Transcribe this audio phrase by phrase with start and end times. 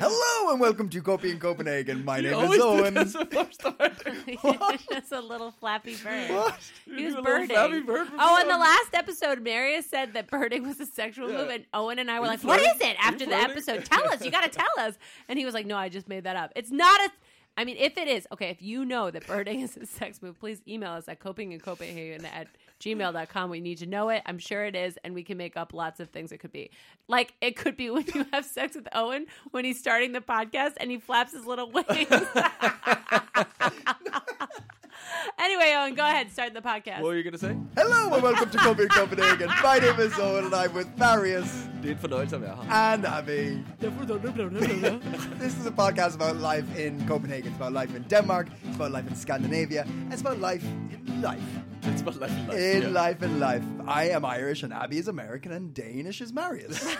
[0.00, 2.04] Hello and welcome to Coping in Copenhagen.
[2.04, 2.94] My name is always do Owen.
[2.94, 3.92] this at first start.
[4.90, 6.30] Just a little flappy bird.
[6.30, 6.58] What?
[6.84, 7.48] He was do a little birding.
[7.48, 8.60] flappy bird for oh, in the fun.
[8.60, 11.38] last episode, Marius said that birding was a sexual Yeah.
[11.38, 12.90] move, and Owen and I were you like, "What is flirting?
[12.90, 13.50] it?" After the flirting?
[13.50, 14.24] episode, tell us.
[14.24, 14.96] You got to tell us.
[15.28, 16.52] And he was like, "No, I just made that up.
[16.54, 17.10] It's not a."
[17.58, 20.38] I mean, if it is, okay, if you know that birding is a sex move,
[20.38, 22.46] please email us at copingincopenhagen at
[22.80, 23.50] gmail.com.
[23.50, 24.22] We need to know it.
[24.26, 26.70] I'm sure it is, and we can make up lots of things it could be.
[27.08, 30.74] Like, it could be when you have sex with Owen when he's starting the podcast
[30.76, 32.08] and he flaps his little wings.
[35.38, 37.00] anyway, Owen, go ahead, start the podcast.
[37.00, 37.56] What were you gonna say?
[37.76, 39.48] Hello and welcome to Coping in Copenhagen.
[39.62, 42.72] My name is Owen and I'm with Marius Det er en fornøjelse at være her.
[42.72, 43.64] and Abby.
[45.42, 47.52] This is a podcast about life in Copenhagen.
[47.52, 48.46] It's about life in Denmark.
[48.64, 49.84] It's about life in Scandinavia.
[50.12, 50.64] It's about life
[51.08, 51.48] in life.
[51.82, 52.58] It's about life in life.
[52.58, 53.02] In yeah.
[53.02, 53.62] life in life.
[53.86, 56.78] I am Irish and Abby is American and Danish is Marius.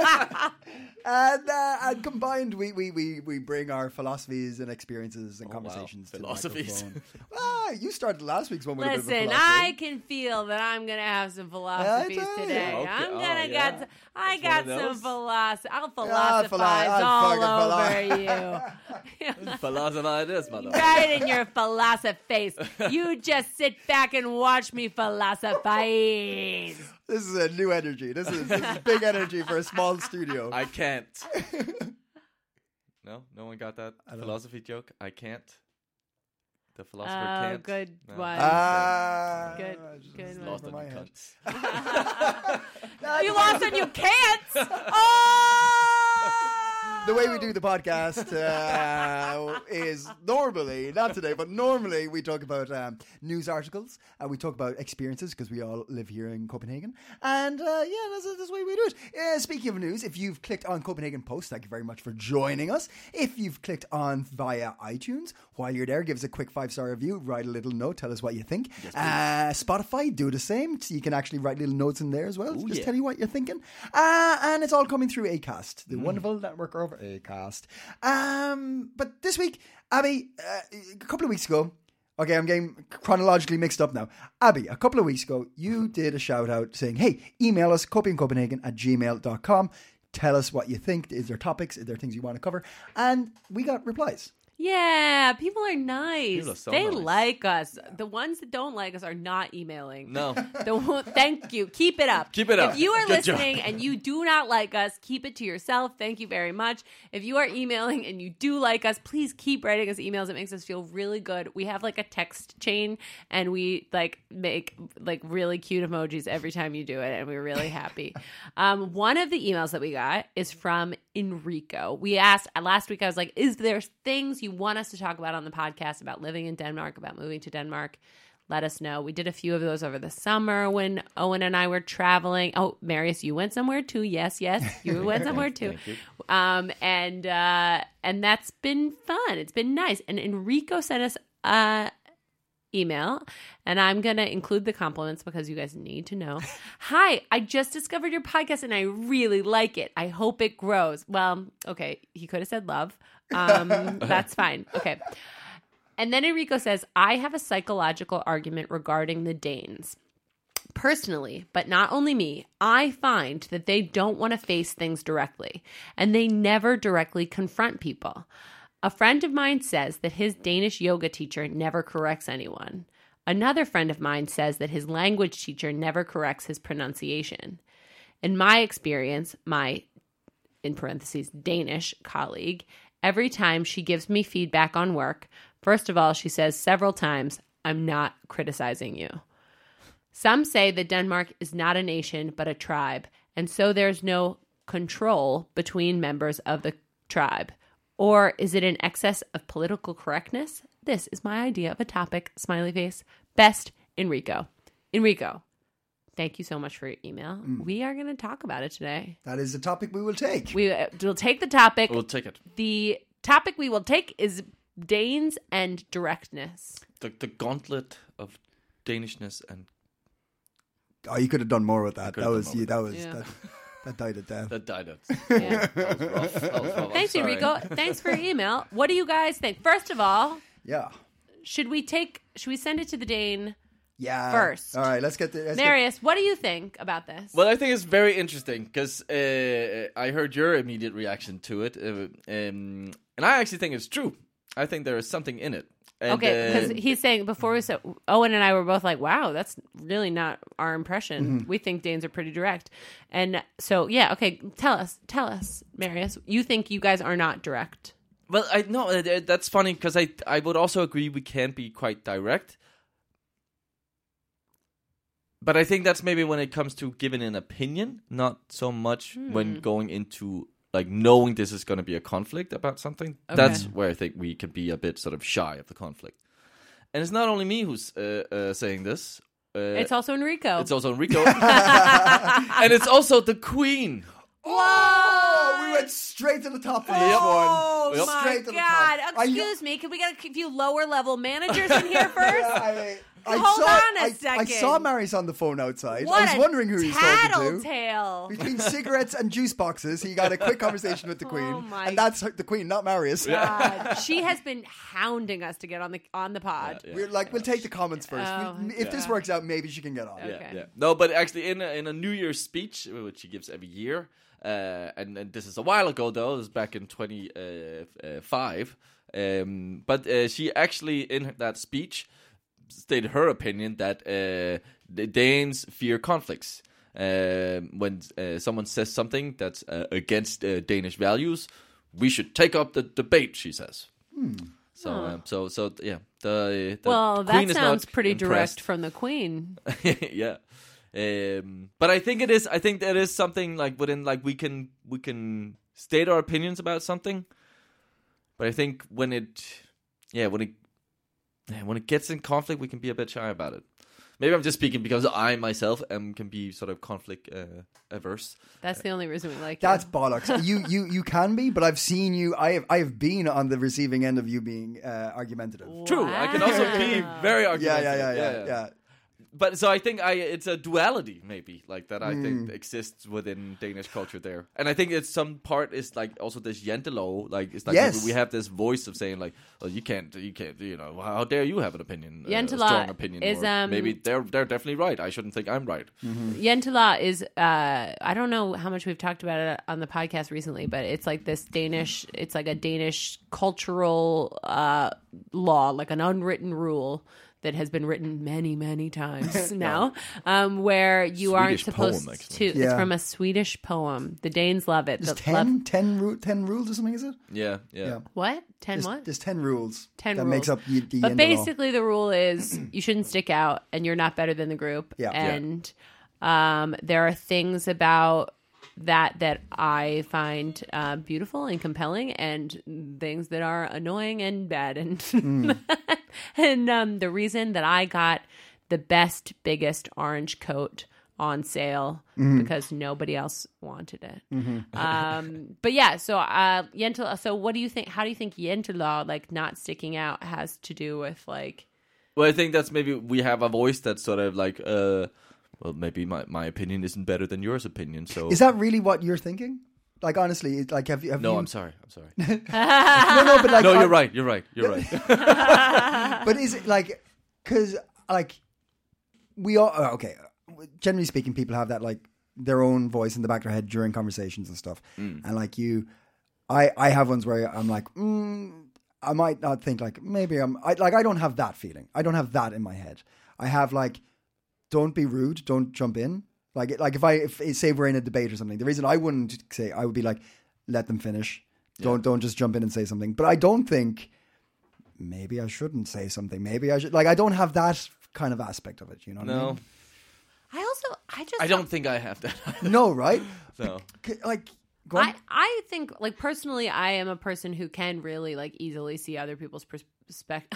[1.04, 5.54] and, uh, and combined, we, we, we, we bring our philosophies and experiences and Oh,
[5.54, 5.60] wow.
[5.60, 6.82] conversations to the Philosophies.
[6.84, 7.02] microphone.
[7.36, 9.66] ah, you started last week's one with a bit of a Listen, philosophy.
[9.66, 12.74] I can feel that I'm gonna have some philosophies tell today.
[12.74, 12.88] Okay.
[12.90, 13.70] I'm Oh, gonna yeah.
[13.80, 15.68] got I That's got some philosophy.
[15.72, 16.06] I'll philo-
[16.48, 18.60] philosophize I'll all fucking over
[19.50, 19.56] you.
[19.58, 20.70] Philosopher it is, mother.
[20.70, 22.54] right in your philosophy face.
[22.90, 26.82] You just sit back and watch me philosophize.
[27.10, 28.12] This is a new energy.
[28.12, 30.48] This is, this is big energy for a small studio.
[30.52, 31.08] I can't.
[33.04, 34.92] no, no one got that philosophy joke.
[35.00, 35.42] I can't.
[36.76, 37.62] The philosopher Oh, can't.
[37.64, 38.14] good No.
[38.14, 38.38] one.
[38.40, 40.46] Ah, Good- I just good one.
[40.46, 41.10] Lost in on my the head.
[41.46, 42.60] cunts.
[43.24, 44.42] you lost and you can't.
[44.56, 46.56] Oh!
[47.06, 52.42] The way we do the podcast uh, is normally, not today, but normally we talk
[52.42, 56.46] about um, news articles and we talk about experiences because we all live here in
[56.46, 56.94] Copenhagen.
[57.22, 58.94] And uh, yeah, that's, that's the way we do it.
[59.18, 62.12] Uh, speaking of news, if you've clicked on Copenhagen Post, thank you very much for
[62.12, 62.90] joining us.
[63.14, 66.90] If you've clicked on via iTunes, while you're there, give us a quick five star
[66.90, 68.70] review, write a little note, tell us what you think.
[68.94, 70.80] uh, Spotify, do the same.
[70.80, 72.54] So you can actually write little notes in there as well.
[72.54, 72.84] Just yeah.
[72.84, 73.60] tell you what you're thinking.
[73.92, 77.62] Uh, and it's all coming through ACAST, the wonderful network of ACAST.
[78.02, 80.60] Um, but this week, Abby, uh,
[80.94, 81.72] a couple of weeks ago,
[82.18, 84.08] okay, I'm getting chronologically mixed up now.
[84.40, 87.86] Abby, a couple of weeks ago, you did a shout out saying, hey, email us,
[87.86, 89.70] copingincopenhagen at gmail.com.
[90.12, 91.12] Tell us what you think.
[91.12, 91.76] Is there topics?
[91.76, 92.64] Is there things you want to cover?
[92.96, 94.32] And we got replies.
[94.62, 96.36] Yeah, people are nice.
[96.36, 96.94] People are so they nice.
[96.94, 97.78] like us.
[97.96, 100.12] The ones that don't like us are not emailing.
[100.12, 100.34] No.
[100.64, 101.66] The one- thank you.
[101.66, 102.32] Keep it up.
[102.32, 102.74] Keep it up.
[102.74, 103.36] If you are Good job.
[103.38, 105.92] listening and you do not like us, keep it to yourself.
[105.98, 106.82] Thank you very much.
[107.10, 110.28] If you are emailing and you do like us, please keep writing us emails.
[110.28, 111.54] It makes us feel really good.
[111.54, 112.98] We have like a text chain
[113.30, 117.42] and we like make like really cute emojis every time you do it and we're
[117.42, 118.14] really happy.
[118.58, 121.94] um, one of the emails that we got is from Enrico.
[121.94, 125.18] We asked last week I was like, is there things you want us to talk
[125.18, 127.98] about on the podcast about living in Denmark, about moving to Denmark?
[128.50, 129.00] let us know.
[129.00, 132.52] We did a few of those over the summer when Owen and I were traveling.
[132.56, 134.02] Oh, Marius, you went somewhere too.
[134.02, 135.76] Yes, yes, you went somewhere too.
[136.28, 139.38] Um, and uh, and that's been fun.
[139.38, 140.02] It's been nice.
[140.08, 141.92] And Enrico sent us a
[142.74, 143.22] email,
[143.64, 146.40] and I'm gonna include the compliments because you guys need to know.
[146.80, 149.92] Hi, I just discovered your podcast and I really like it.
[149.96, 151.04] I hope it grows.
[151.08, 152.98] Well, okay, he could have said love.
[153.32, 153.68] Um,
[153.98, 154.66] that's fine.
[154.74, 155.00] Okay.
[155.98, 159.96] And then Enrico says, I have a psychological argument regarding the Danes.
[160.72, 165.62] Personally, but not only me, I find that they don't want to face things directly
[165.96, 168.24] and they never directly confront people.
[168.82, 172.86] A friend of mine says that his Danish yoga teacher never corrects anyone.
[173.26, 177.60] Another friend of mine says that his language teacher never corrects his pronunciation.
[178.22, 179.82] In my experience, my
[180.62, 182.64] in parentheses Danish colleague,
[183.02, 185.28] every time she gives me feedback on work,
[185.62, 189.08] first of all, she says several times, I'm not criticizing you.
[190.12, 193.06] Some say that Denmark is not a nation but a tribe,
[193.36, 196.74] and so there's no control between members of the
[197.08, 197.52] tribe.
[197.96, 200.62] Or is it an excess of political correctness?
[200.82, 203.04] This is my idea of a topic, smiley face.
[203.36, 204.48] Best Enrico.
[204.94, 205.42] Enrico,
[206.16, 207.36] thank you so much for your email.
[207.36, 207.64] Mm.
[207.64, 209.18] We are going to talk about it today.
[209.24, 210.52] That is the topic we will take.
[210.54, 211.90] We uh, will take the topic.
[211.90, 212.38] We'll take it.
[212.56, 214.42] the topic we will take is
[214.78, 216.76] Danes and directness.
[217.00, 218.38] The the gauntlet of
[218.86, 219.66] Danishness and
[221.08, 222.14] oh, you could have done more with that.
[222.14, 222.66] That was you.
[222.66, 223.12] That was Yeah.
[223.12, 223.26] that,
[223.84, 224.48] that died a death.
[224.48, 225.00] that died out.
[225.30, 225.66] Yeah.
[225.74, 226.34] That was rough.
[226.34, 226.92] That was rough.
[226.92, 227.32] Thanks, sorry.
[227.34, 227.58] Enrico.
[227.74, 228.66] Thanks for your email.
[228.70, 229.62] What do you guys think?
[229.62, 230.88] First of all, Yeah.
[231.42, 232.22] should we take?
[232.36, 233.54] Should we send it to the Dane?
[234.00, 234.32] Yeah.
[234.32, 234.76] First.
[234.76, 235.02] All right.
[235.02, 235.40] Let's get the.
[235.40, 237.32] Let's get, Marius, what do you think about this?
[237.34, 241.76] Well, I think it's very interesting because uh, I heard your immediate reaction to it,
[241.76, 244.16] uh, um, and I actually think it's true.
[244.56, 245.66] I think there is something in it.
[246.00, 249.00] And, Okay, uh, because he's saying before we said Owen and I were both like,
[249.00, 251.40] "Wow, that's really not our impression.
[251.40, 251.48] Mm-hmm.
[251.48, 252.70] We think Danes are pretty direct."
[253.10, 257.42] And so, yeah, okay, tell us, tell us, Marius, you think you guys are not
[257.42, 257.92] direct?
[258.30, 261.54] Well, I no, uh, uh, that's funny because I I would also agree we can't
[261.54, 262.56] be quite direct,
[265.42, 269.16] but I think that's maybe when it comes to giving an opinion, not so much
[269.30, 273.16] when going into like knowing this is going to be a conflict about something.
[273.28, 276.20] That's where I think we can be a bit sort of shy of the conflict.
[276.94, 279.20] And it's not only me who's uh, uh, saying this.
[279.54, 280.60] Uh, It's also Enrico.
[280.60, 284.04] it's also Enrico, and it's also the Queen.
[284.44, 287.98] Oh, we went straight to the top for this Oh one.
[287.98, 288.06] Yep.
[288.06, 288.96] my Straight to the God!
[289.00, 289.18] top.
[289.18, 292.50] I- Excuse me, can we get a few lower level managers in here first?
[292.50, 292.96] I, mean,
[293.26, 294.40] I Hold saw, on a I, I second.
[294.40, 296.06] I saw Marius on the phone outside.
[296.06, 297.62] What I was a wondering who he was talking to.
[297.62, 298.28] tattletale.
[298.28, 301.86] Between cigarettes and juice boxes, he got a quick conversation with the Queen, Oh my
[301.88, 303.26] and that's her- the Queen, not Marius.
[303.26, 303.94] God.
[304.04, 306.80] she has been hounding us to get on the on the pod.
[306.86, 306.94] Yeah.
[306.94, 308.30] We're like, we'll take the comments first.
[308.30, 310.18] Oh, We- if this works out, maybe she can get on.
[310.18, 310.50] Yeah, Okay.
[310.54, 310.64] yeah.
[310.76, 313.66] No, but actually, in a, in a New Year's speech, uh, which she gives every
[313.68, 314.08] year,
[314.44, 318.20] uh, and, and this is a while ago though, it was back in twenty uh,
[318.22, 318.76] five.
[319.12, 322.08] Um, but uh, she actually, in that speech,
[322.70, 324.58] stated her opinion that uh,
[324.88, 326.62] the Danes fear conflicts.
[326.96, 331.46] Um, when uh, someone says something that's uh, against uh, Danish values,
[331.96, 333.36] we should take up the debate.
[333.36, 333.86] She says.
[334.74, 335.98] So, um, so, so, yeah.
[336.22, 338.56] The, the Well, queen that is sounds pretty impressed.
[338.56, 339.58] direct from the queen.
[339.84, 340.38] yeah.
[340.92, 342.46] Um, but I think it is.
[342.46, 346.58] I think that is something like within like we can we can state our opinions
[346.58, 347.24] about something.
[348.36, 349.44] But I think when it,
[350.12, 350.50] yeah, when it,
[351.50, 353.62] yeah, when it gets in conflict, we can be a bit shy about it.
[354.18, 358.36] Maybe I'm just speaking because I myself am can be sort of conflict uh, averse.
[358.60, 359.90] That's the only reason we like That's you.
[359.90, 360.44] bollocks.
[360.44, 362.34] you you you can be, but I've seen you.
[362.36, 365.68] I have I have been on the receiving end of you being uh, argumentative.
[365.86, 367.20] True, I can also be Wow.
[367.22, 367.98] very Yeah, argumentative.
[367.98, 368.68] yeah, yeah, yeah, yeah.
[369.32, 372.22] But so I think I it's a duality maybe like that I Hmm.
[372.22, 376.40] think exists within Danish culture there, and I think it's some part is like also
[376.40, 378.04] this jantelov like it's like Yes.
[378.04, 381.24] we have this voice of saying like oh you can't you can't you know how
[381.24, 384.44] dare you have an opinion uh, a strong opinion is, or um, maybe they're they're
[384.44, 388.86] definitely right I shouldn't think I'm right Jantelov is uh I don't know how much
[388.86, 392.46] we've talked about it on the podcast recently, but it's like this Danish it's like
[392.46, 394.90] a Danish cultural uh
[395.32, 397.04] law, like an unwritten rule
[397.42, 399.92] that has been written many, many times now,
[400.26, 402.52] um, where you aren't Swedish supposed poem, actually.
[402.52, 402.58] to.
[402.58, 402.64] Yeah.
[402.66, 404.16] It's from a Swedish poem.
[404.22, 405.00] The Danes love it.
[405.00, 407.14] There's The- love- 10, 10, ru- 10 rules or something, is it?
[407.32, 407.98] yeah yeah, Yeah.
[408.14, 408.42] what?
[408.60, 409.04] Ten There's, what?
[409.06, 410.30] there's 10 rules 10 that rules.
[410.30, 411.36] makes up y- the but end of all.
[411.36, 414.94] basically the rule is you shouldn't stick out and you're not better than the group
[414.98, 415.12] Yeah.
[415.12, 415.32] Yeah.
[415.34, 415.72] and
[416.20, 418.34] um, there are things about
[418.84, 422.62] that that i find uh, beautiful and compelling and
[422.98, 425.50] things that are annoying and bad and Hmm.
[426.36, 428.20] and um, the reason that i got
[428.68, 430.86] the best biggest orange coat
[431.18, 432.38] on sale Mm-hmm.
[432.40, 434.20] because nobody else wanted it.
[434.74, 437.18] Um, but yeah, so uh, Yentl.
[437.18, 437.88] So what do you think?
[437.88, 441.66] How do you think Yentl like not sticking out has to do with like?
[442.14, 445.06] well I think that's maybe we have a voice that's sort of like uh
[445.60, 449.02] well maybe my my opinion isn't better than yours opinion so Is that really what
[449.02, 449.60] you're thinking?
[450.02, 451.10] Like, honestly, it- like, have you.
[451.12, 453.64] Have no you, I'm sorry I'm sorry No, no, but like.
[453.64, 454.86] no you're right you're right you're right
[456.26, 457.04] But is it like.
[457.44, 457.76] Because,
[458.08, 458.40] like.
[459.36, 459.72] We all.
[459.74, 460.14] uh, Okay.
[460.80, 462.00] Generally speaking, people have that, like,
[462.36, 464.80] their own voice in the back of their head during conversations and stuff.
[464.96, 465.86] And, like, you.
[466.48, 468.64] I, I have ones where I'm like, mm,
[469.02, 471.88] I might not think like maybe I'm I, like I don't have that feeling.
[471.94, 473.02] I don't have that in my head.
[473.38, 474.00] I have like,
[474.70, 476.22] don't be rude, don't jump in.
[476.54, 478.96] Like like if I if say we're in a debate or something, the reason I
[478.96, 480.18] wouldn't say I would be like,
[480.66, 481.42] let them finish.
[481.80, 483.12] Don't don't just jump in and say something.
[483.14, 484.10] But I don't think
[484.98, 486.42] maybe I shouldn't say something.
[486.42, 489.06] Maybe I should like I don't have that kind of aspect of it.
[489.06, 489.20] You know?
[489.20, 489.60] What I mean?
[490.52, 493.22] I also I just I don't think I have that No, right?
[493.56, 494.48] so C- Like
[494.92, 499.16] I, I think like personally I am a person who can really like easily see
[499.16, 499.94] other people's perspective.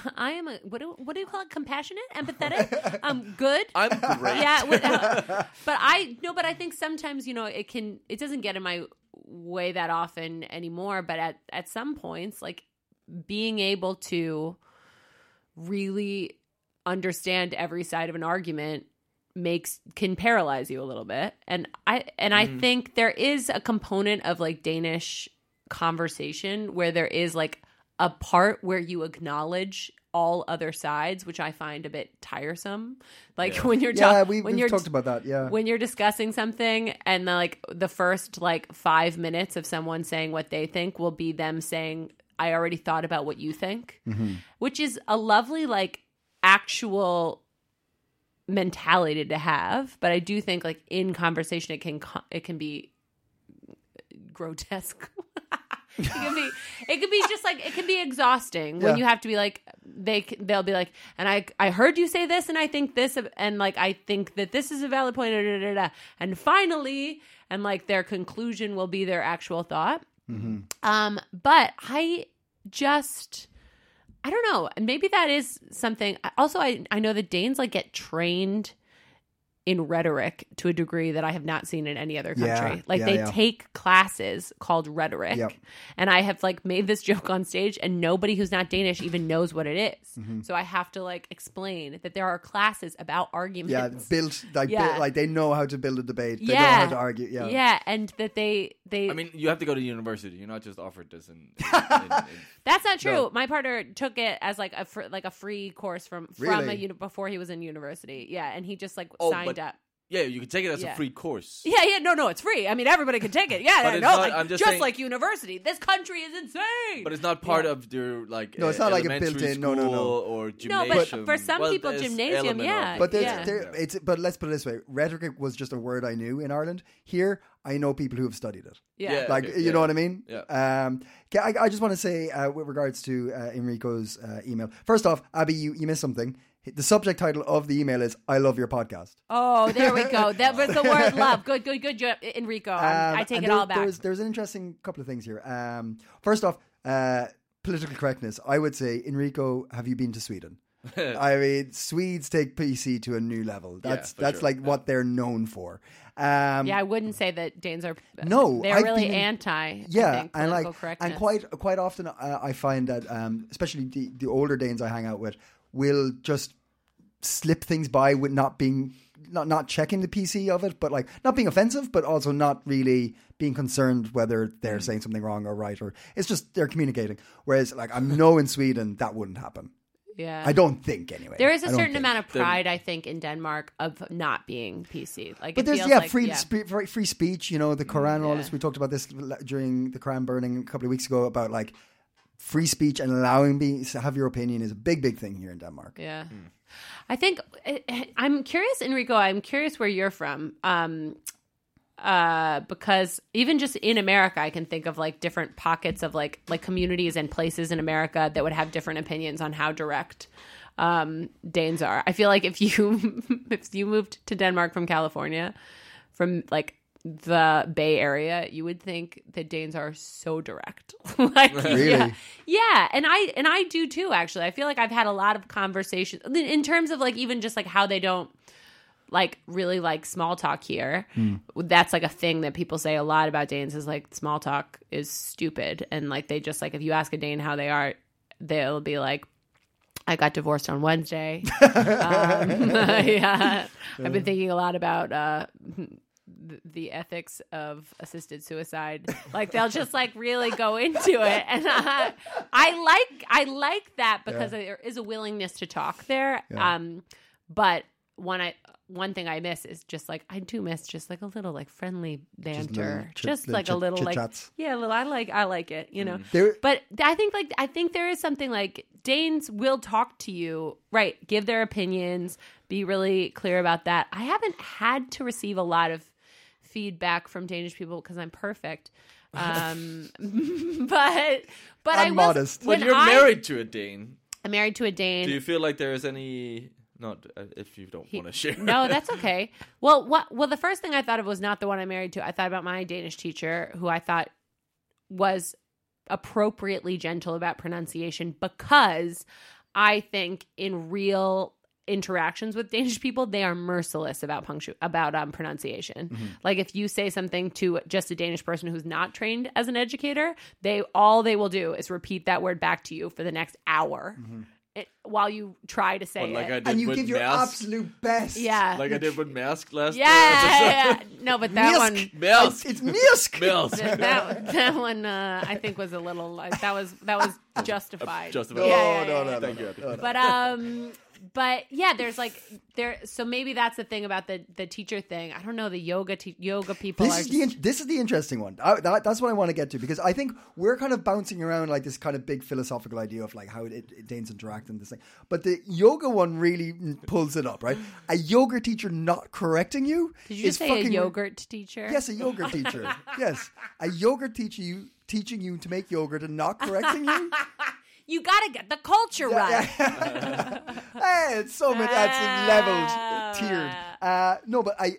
[0.16, 1.50] I am a what do what do you call it?
[1.50, 3.66] Compassionate, empathetic, um, good.
[3.74, 4.36] I'm great.
[4.40, 5.22] yeah, with- uh,
[5.64, 8.62] but I no, but I think sometimes you know it can it doesn't get in
[8.62, 8.84] my
[9.26, 11.02] way that often anymore.
[11.02, 12.62] But at at some points, like
[13.26, 14.56] being able to
[15.56, 16.38] really
[16.86, 18.86] understand every side of an argument
[19.34, 23.60] makes can paralyze you a little bit and i and i think there is a
[23.60, 25.28] component of like danish
[25.68, 27.60] conversation where there is like
[27.98, 32.96] a part where you acknowledge all other sides which i find a bit tiresome
[33.36, 35.24] like when you're yeah, talking we, when we've you're talked about that.
[35.24, 35.48] Yeah.
[35.48, 40.30] when you're discussing something and the, like the first like five minutes of someone saying
[40.30, 44.34] what they think will be them saying i already thought about what you think mm-hmm.
[44.58, 46.00] which is a lovely like
[46.44, 47.42] actual
[48.46, 52.56] mentality to have but i do think like in conversation it can co- it can
[52.56, 52.92] be
[54.32, 55.10] grotesque
[55.98, 56.50] it can be
[56.88, 58.96] it can be just like it can be exhausting when Yeah.
[58.96, 62.08] you have to be like they c- they'll be like and i i heard you
[62.08, 65.14] say this and i think this and like i think that this is a valid
[65.14, 65.88] point da, da, da, da.
[66.20, 67.20] and finally
[67.50, 70.02] and like their conclusion will be their actual thought
[70.82, 72.26] um but i
[72.70, 73.48] just
[74.26, 74.70] I don't know.
[74.74, 76.16] And maybe that is something.
[76.38, 78.72] Also, I I know that Danes like get trained
[79.66, 82.82] in rhetoric to a degree that I have not seen in any other Yeah, country.
[82.86, 83.30] like yeah, they yeah.
[83.30, 85.52] take classes called rhetoric, Yep.
[85.96, 89.26] and I have like made this joke on stage, and nobody who's not Danish even
[89.26, 90.18] knows what it is.
[90.18, 90.42] Mm-hmm.
[90.42, 94.08] So I have to like explain that there are classes about yeah, arguments.
[94.08, 94.86] built like Yeah.
[94.88, 96.40] built, like they know how to build a debate.
[96.40, 96.80] They know Yeah.
[96.84, 97.28] how to argue.
[97.30, 97.46] Yeah.
[97.48, 100.36] yeah, and that they they I mean, you have to go to university.
[100.36, 101.34] You're not just offered this in.
[101.58, 102.24] in, in, in
[102.64, 103.12] That's not true.
[103.12, 103.30] No.
[103.32, 106.50] My partner took it as like a fr- like a free course from from a
[106.60, 106.76] Really?
[106.76, 108.26] uni- before he was in university.
[108.28, 109.74] Yeah, and he just like Oh, signed but- up.
[110.10, 110.92] yeah, you can take it as Yeah.
[110.92, 111.62] a free course.
[111.64, 112.68] Yeah, yeah, no, no, it's free.
[112.68, 113.62] I mean, everybody can take it.
[113.62, 115.58] Yeah, But no, no, not- like, I'm just just saying- like university.
[115.58, 117.02] This country is insane.
[117.02, 117.72] But it's not part Yeah.
[117.72, 118.56] of their like.
[118.58, 120.04] No, it's uh, not like a built-in- no, no, no.
[120.20, 120.88] Or gymnasium.
[120.88, 122.98] No, but for some Well, people, gymnasium, yeah.
[122.98, 123.44] But there's, Yeah.
[123.44, 126.38] there, it's but let's put it this way: rhetoric was just a word I knew
[126.38, 126.82] in Ireland.
[127.04, 128.78] Here, I know people who have studied it.
[128.98, 129.12] yeah.
[129.12, 129.26] Yeah.
[129.28, 129.72] Like Okay, you yeah.
[129.72, 130.22] know what I mean?
[130.28, 130.42] Yeah.
[130.86, 131.00] Um,
[131.34, 134.70] okay, I, I just want to say uh, with regards to uh, Enrico's uh, email.
[134.86, 136.36] First off, Abby, you, you missed something.
[136.72, 140.32] The subject title of the email is "I love your podcast." Oh, there we go.
[140.32, 141.44] That was the word love.
[141.44, 142.00] Good, good, good
[142.36, 142.72] Enrico.
[142.72, 143.78] I'm- Um, I take it there- all back.
[143.78, 145.40] There's, there's an interesting couple of things here.
[145.44, 147.26] Um, first off, uh,
[147.62, 148.40] political correctness.
[148.46, 150.58] I would say, Enrico, have you been to Sweden?
[150.96, 153.80] I mean, Swedes take PC to a new level.
[153.82, 154.48] That's for that's sure.
[154.48, 155.80] like what they're known for.
[156.16, 157.96] Um, yeah, I wouldn't say that Danes are.
[158.22, 159.84] No, they're I've really been anti.
[159.88, 163.86] Yeah, think, and like, political and quite quite often, uh, I find that, um, especially
[163.86, 165.36] the the older Danes I hang out with,
[165.74, 166.54] will just
[167.22, 168.94] slip things by with not being
[169.30, 172.62] not not checking the PC of it, but like not being offensive, but also not
[172.64, 174.82] really being concerned whether they're mm.
[174.82, 177.18] saying something wrong or right, or it's just they're communicating.
[177.44, 179.70] Whereas, like, I know in Sweden that wouldn't happen.
[180.16, 180.44] yeah.
[180.46, 181.36] I don't think anyway.
[181.38, 181.96] There is a certain think.
[181.96, 185.34] amount of pride, I think, in Denmark of not being PC.
[185.40, 186.36] Like, But it there's feels yeah, like, free yeah.
[186.36, 187.50] Spe- free free speech.
[187.50, 188.42] You know, the Quran and all yeah.
[188.42, 188.52] this.
[188.52, 189.06] We talked about this
[189.44, 191.72] during the Quran burning a couple of weeks ago about like
[192.44, 195.50] free speech and allowing me to have your opinion is a big, big thing here
[195.50, 195.96] in Denmark.
[195.98, 196.24] Yeah.
[197.08, 197.40] I think
[198.18, 199.14] I'm curious, Enrico.
[199.14, 200.52] I'm curious where you're from.
[200.62, 201.16] Um,
[201.98, 206.42] uh, because even just in America, I can think of like different pockets of like
[206.48, 210.26] like communities and places in America that would have different opinions on how direct
[210.76, 212.02] um, Danes are.
[212.06, 215.54] I feel like if you if you moved to Denmark from California,
[216.12, 216.74] from like
[217.04, 220.94] the Bay Area, you would think that Danes are so direct.
[221.18, 221.90] like, Really?
[221.90, 222.12] Yeah.
[222.46, 224.12] Yeah, and I and I do too.
[224.12, 227.40] Actually, I feel like I've had a lot of conversations in terms of like even
[227.40, 228.30] just like how they don't
[229.10, 231.06] like really like small talk here.
[231.54, 234.80] That's like a thing that people say a lot about Danes is like small talk
[234.90, 237.94] is stupid, and like they just like if you ask a Dane how they are,
[238.40, 239.24] they'll be like.
[240.06, 241.42] I got divorced on Wednesday.
[241.62, 241.70] um,
[242.70, 243.66] yeah,
[243.98, 245.46] I've been thinking a lot about uh,
[246.48, 249.14] th- the ethics of assisted suicide.
[249.32, 252.10] Like they'll just like really go into it, and uh,
[252.52, 256.42] I like I like that because there is a willingness to talk there.
[256.56, 257.02] Um,
[257.48, 257.84] but
[258.16, 258.54] one I
[258.86, 261.68] one thing I miss is just like I do miss just like a little like
[261.70, 264.50] friendly banter, just little like a chit- little like chit-chats.
[264.56, 264.92] yeah, a little.
[264.92, 266.18] I like I like it, you know.
[266.32, 270.32] There- But I think like I think there is something like Danes will talk to
[270.32, 271.16] you, right?
[271.26, 274.06] Give their opinions, be really clear about that.
[274.12, 276.04] I haven't had to receive a lot of
[276.74, 278.90] feedback from Danish people because I'm perfect.
[279.32, 280.10] Um,
[280.88, 281.42] but
[281.84, 282.64] but I I'm modest.
[282.64, 285.26] When When you're I, married to a Dane, I'm married to a Dane.
[285.26, 288.56] do you feel like there is any Not uh, if you don't want to share.
[288.56, 289.50] no, that's okay.
[289.80, 290.32] Well, what?
[290.34, 292.24] Well, the first thing I thought of was not the one I married to.
[292.26, 294.28] I thought about my Danish teacher, who I thought
[295.08, 295.54] was
[296.08, 299.24] appropriately gentle about pronunciation because
[299.74, 301.54] I think in real
[301.86, 306.08] interactions with Danish people, they are merciless about punctu- about um, pronunciation.
[306.08, 306.26] Mm-hmm.
[306.42, 309.76] Like if you say something to just a Danish person who's not trained as an
[309.76, 313.32] educator, they all they will do is repeat that word back to you for the
[313.32, 314.16] next hour.
[314.74, 316.52] It, while you try to say But like it.
[316.52, 318.36] I did and you with give your Maersk, absolute best.
[318.38, 318.76] yeah.
[318.78, 321.02] like I did with Mask last Yeah, yeah, yeah.
[321.22, 322.14] no, but that one, Misk.
[322.14, 322.66] Mask.
[322.66, 323.40] It's Misk.
[323.46, 323.76] Mask.
[323.78, 326.34] that, that, that one, uh, I think was a little.
[326.34, 327.30] Like, that was that was
[327.64, 328.32] justified.
[328.32, 328.60] Justified.
[328.60, 329.30] No, Yeah, yeah, no, yeah, no, yeah.
[329.34, 329.74] no, Thank no, you.
[329.78, 329.96] no, no.
[330.02, 330.92] But um,
[331.32, 332.34] but yeah, there's like
[332.76, 332.98] there.
[333.04, 335.32] So maybe that's the thing about the the teacher thing.
[335.32, 335.68] I don't know.
[335.70, 338.58] The yoga te- yoga people This are is the in- this is the interesting one.
[338.62, 341.02] I, that, that's what I want to get to because I think we're kind of
[341.02, 344.30] bouncing around like this kind of big philosophical idea of like how it, it, Danes
[344.30, 344.92] interact and this
[345.28, 346.74] But the yoga one really
[347.06, 347.78] pulls it up, right?
[348.08, 350.14] A yoga teacher not correcting you.
[350.28, 351.88] Did you is say a yogurt teacher?
[351.90, 352.88] Yes, a yogurt teacher.
[353.18, 357.30] yes, a yogurt teacher you teaching you to make yogurt and not correcting you.
[358.06, 359.64] You gotta get the culture right.
[359.64, 361.86] hey, it's so many.
[361.86, 363.74] That's leveled, tiered.
[364.02, 364.98] Uh, no, but I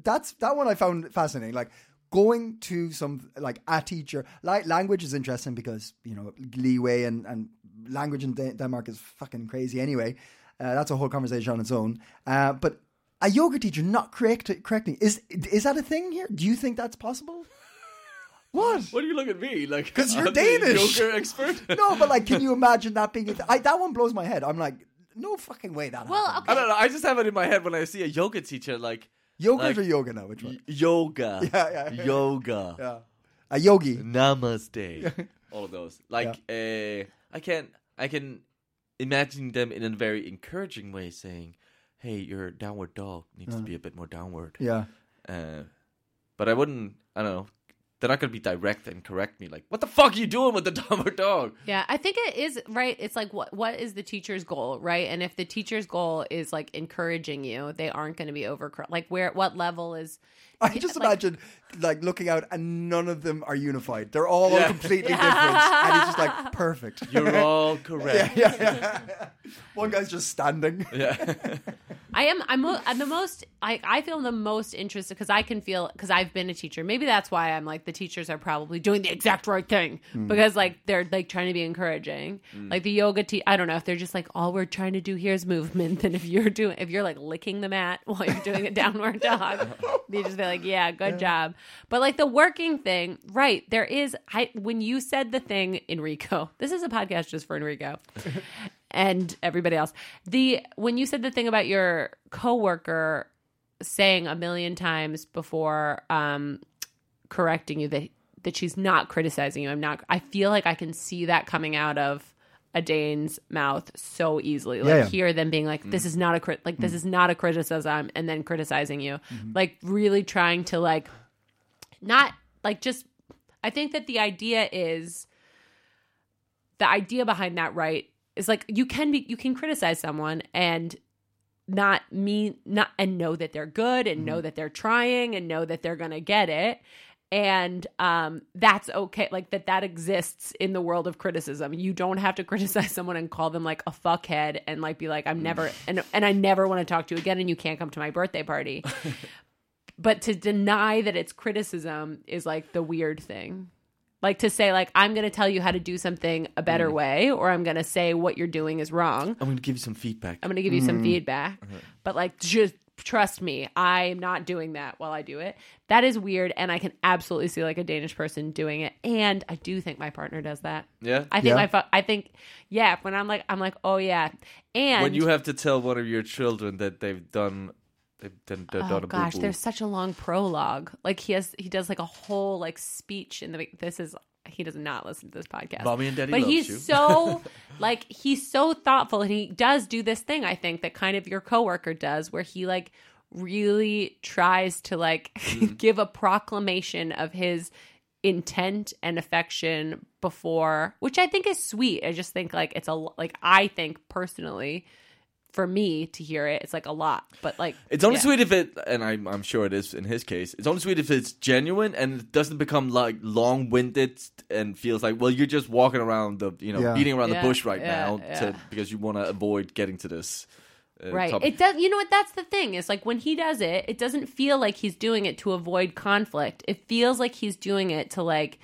[0.00, 1.54] that's that one I found fascinating.
[1.54, 1.70] Like
[2.10, 4.24] going to some like a teacher.
[4.44, 7.48] Like language is interesting because you know leeway and and
[7.90, 9.80] language in Dan- Denmark is fucking crazy.
[9.80, 10.16] Anyway,
[10.60, 12.00] uh, that's a whole conversation on its own.
[12.26, 12.80] Uh, but
[13.22, 16.26] a yoga teacher not correct correcting is is that a thing here?
[16.34, 17.44] Do you think that's possible?
[18.52, 18.84] What?
[18.90, 19.86] What do you look at me like?
[19.86, 20.98] Because you're I'm Danish.
[20.98, 21.60] Yoga expert.
[21.76, 23.28] No, but like, can you imagine that being?
[23.28, 24.42] A th- I, that one blows my head.
[24.44, 24.74] I'm like,
[25.14, 26.08] no fucking way that.
[26.08, 26.50] Well, happened.
[26.50, 26.74] I don't know.
[26.74, 29.66] I just have it in my head when I see a yoga teacher like Yogurt
[29.66, 30.26] like- or yoga now?
[30.26, 30.54] Which one?
[30.54, 32.04] y- yoga, Yeah, yeah, yeah.
[32.04, 32.98] yoga, Yeah.
[33.50, 33.96] A yogi.
[33.98, 36.00] namaste, all of those.
[36.08, 37.04] Like uh,
[37.36, 38.40] I can I can
[38.98, 41.56] imagine them in a very encouraging way, saying,
[41.98, 44.86] "Hey, your downward dog needs to be a bit more downward." Yeah.
[45.28, 45.64] Uh,
[46.38, 46.96] but I wouldn't.
[47.14, 47.46] I don't know.
[48.00, 49.48] They're not going to be direct and correct me.
[49.48, 51.54] Like, what the fuck are you doing with the downward dog?
[51.66, 52.94] Yeah, I think it is right.
[52.98, 55.08] It's like what what is the teacher's goal, right?
[55.08, 58.70] And if the teacher's goal is like encouraging you, they aren't going to be over
[58.90, 60.18] like where what level is
[60.60, 61.38] I Yeah, just like- imagine
[61.80, 64.12] like looking out and none of them are unified.
[64.12, 64.66] They're all Yeah.
[64.68, 65.34] completely different.
[65.34, 67.02] And he's just like, perfect.
[67.12, 68.36] You're all correct.
[68.36, 69.28] yeah, yeah, yeah.
[69.74, 70.86] One guy's just standing.
[70.92, 71.34] yeah.
[72.14, 72.42] I am.
[72.48, 72.64] I'm.
[72.64, 73.44] I'm the most.
[73.60, 73.78] I.
[73.84, 76.82] I feel the most interested because I can feel because I've been a teacher.
[76.82, 80.54] Maybe that's why I'm like the teachers are probably doing the exact right thing because
[80.54, 82.40] like they're like trying to be encouraging.
[82.54, 85.00] Like the yoga te- I don't know if they're just like all we're trying to
[85.00, 86.04] do here is movement.
[86.04, 89.20] And if you're doing if you're like licking the mat while you're doing a downward
[89.20, 89.68] dog,
[90.08, 91.54] they just be like, yeah, good job.
[91.88, 93.64] But like the working thing, right?
[93.70, 94.16] There is.
[94.32, 96.50] I when you said the thing, Enrico.
[96.58, 97.98] This is a podcast just for Enrico
[98.90, 99.92] and everybody else.
[100.24, 103.28] The when you said the thing about your coworker
[103.82, 106.60] saying a million times before um
[107.28, 108.08] correcting you that
[108.42, 109.70] that she's not criticizing you.
[109.70, 112.32] I'm not I feel like I can see that coming out of
[112.74, 114.82] a Dane's mouth so easily.
[114.82, 115.06] Like Yeah, yeah.
[115.06, 116.06] hear them being like this mm.
[116.06, 116.96] is not a crit like this mm.
[116.96, 119.18] is not a criticism and then criticizing you.
[119.30, 119.52] Mm-hmm.
[119.54, 121.08] Like really trying to like
[122.00, 123.06] not like just
[123.64, 125.26] I think that the idea is
[126.78, 130.94] the idea behind that right is like you can be you can criticize someone and
[131.66, 134.42] not mean not and know that they're good and know mm-hmm.
[134.42, 136.80] that they're trying and know that they're gonna get it
[137.32, 141.74] and um that's okay like that that exists in the world of criticism.
[141.74, 145.08] You don't have to criticize someone and call them like a fuckhead and like be
[145.08, 145.74] like i'm never mm.
[145.88, 147.98] and and i never want to talk to you again and you can't come to
[147.98, 148.84] my birthday party.
[149.98, 153.70] But to deny that it's criticism is like the weird thing.
[154.22, 156.90] Like to say like i'm going to tell you how to do something a better
[156.90, 156.94] mm.
[156.94, 159.30] way or i'm going to say what you're doing is wrong.
[159.40, 160.38] I'm going to give you some feedback.
[160.42, 161.02] i'm going to give you some mm.
[161.02, 161.60] feedback.
[162.02, 165.56] But like just trust me i'm not doing that while i do it
[165.88, 169.44] that is weird and i can absolutely see like a danish person doing it and
[169.48, 171.24] i do think my partner does that Yeah.
[171.30, 171.54] i think Yeah.
[171.54, 172.30] my fu- i think
[172.68, 174.30] yeah when i'm like i'm like oh yeah
[174.74, 177.70] and when you have to tell one of your children that they've done,
[178.20, 179.42] they've done, they've Oh done a gosh, boo-boo.
[179.42, 180.90] there's such a long prologue.
[181.02, 183.68] Like he has, he does like a whole like speech in the.
[183.78, 184.14] This is
[184.48, 185.84] he does not listen to this podcast.
[185.84, 186.76] Mommy and Daddy but he's you.
[186.76, 187.42] so
[187.78, 190.44] like he's so thoughtful, and he does do this thing.
[190.44, 192.92] I think that kind of your coworker does, where he like
[193.32, 195.74] really tries to like Mm-hmm.
[195.76, 197.70] give a proclamation of his
[198.22, 202.94] intent and affection before which i think is sweet i just think like it's a
[202.94, 204.84] like i think personally
[205.56, 208.22] for me to hear it it's like a lot but like It's only yeah.
[208.22, 210.54] sweet if it, and I'm, I'm sure it is in his case.
[210.58, 215.20] It's only sweet if it's genuine and it doesn't become like long-winded and feels like,
[215.20, 216.94] well, you're just walking around the, you know, Yeah.
[216.94, 218.40] beating around Yeah, the bush right yeah, now yeah.
[218.40, 220.46] to because you want to avoid getting to this.
[221.04, 221.30] uh, Right.
[221.30, 221.48] topic.
[221.54, 221.76] It does.
[221.76, 222.10] You know what?
[222.10, 222.74] That's the thing.
[222.74, 225.94] Is like when he does it, it doesn't feel like he's doing it to avoid
[225.94, 226.64] conflict.
[226.68, 228.58] It feels like he's doing it to like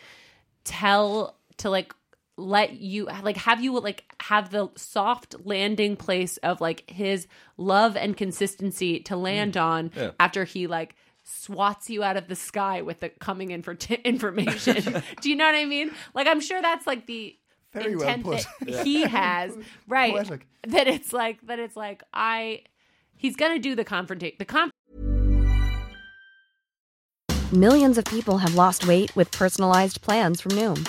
[0.65, 1.95] tell to like
[2.39, 7.27] let you like have you like have the soft landing place of like his
[7.59, 9.97] love and consistency to land on Mm.
[9.97, 10.11] Yeah.
[10.19, 13.95] after he like swats you out of the sky with the coming in for t-
[14.05, 15.03] information.
[15.21, 15.91] Do you know what I mean?
[16.15, 17.37] Like I'm sure that's like the
[17.73, 18.47] Very well intent put.
[18.67, 19.55] that he has,
[19.87, 20.13] right?
[20.15, 20.47] Poetic.
[20.69, 22.63] That it's like that it's like I
[23.17, 24.37] he's gonna do the confrontation.
[24.39, 24.71] The con-
[27.53, 30.89] Millions of people have lost weight with personalized plans from Noom,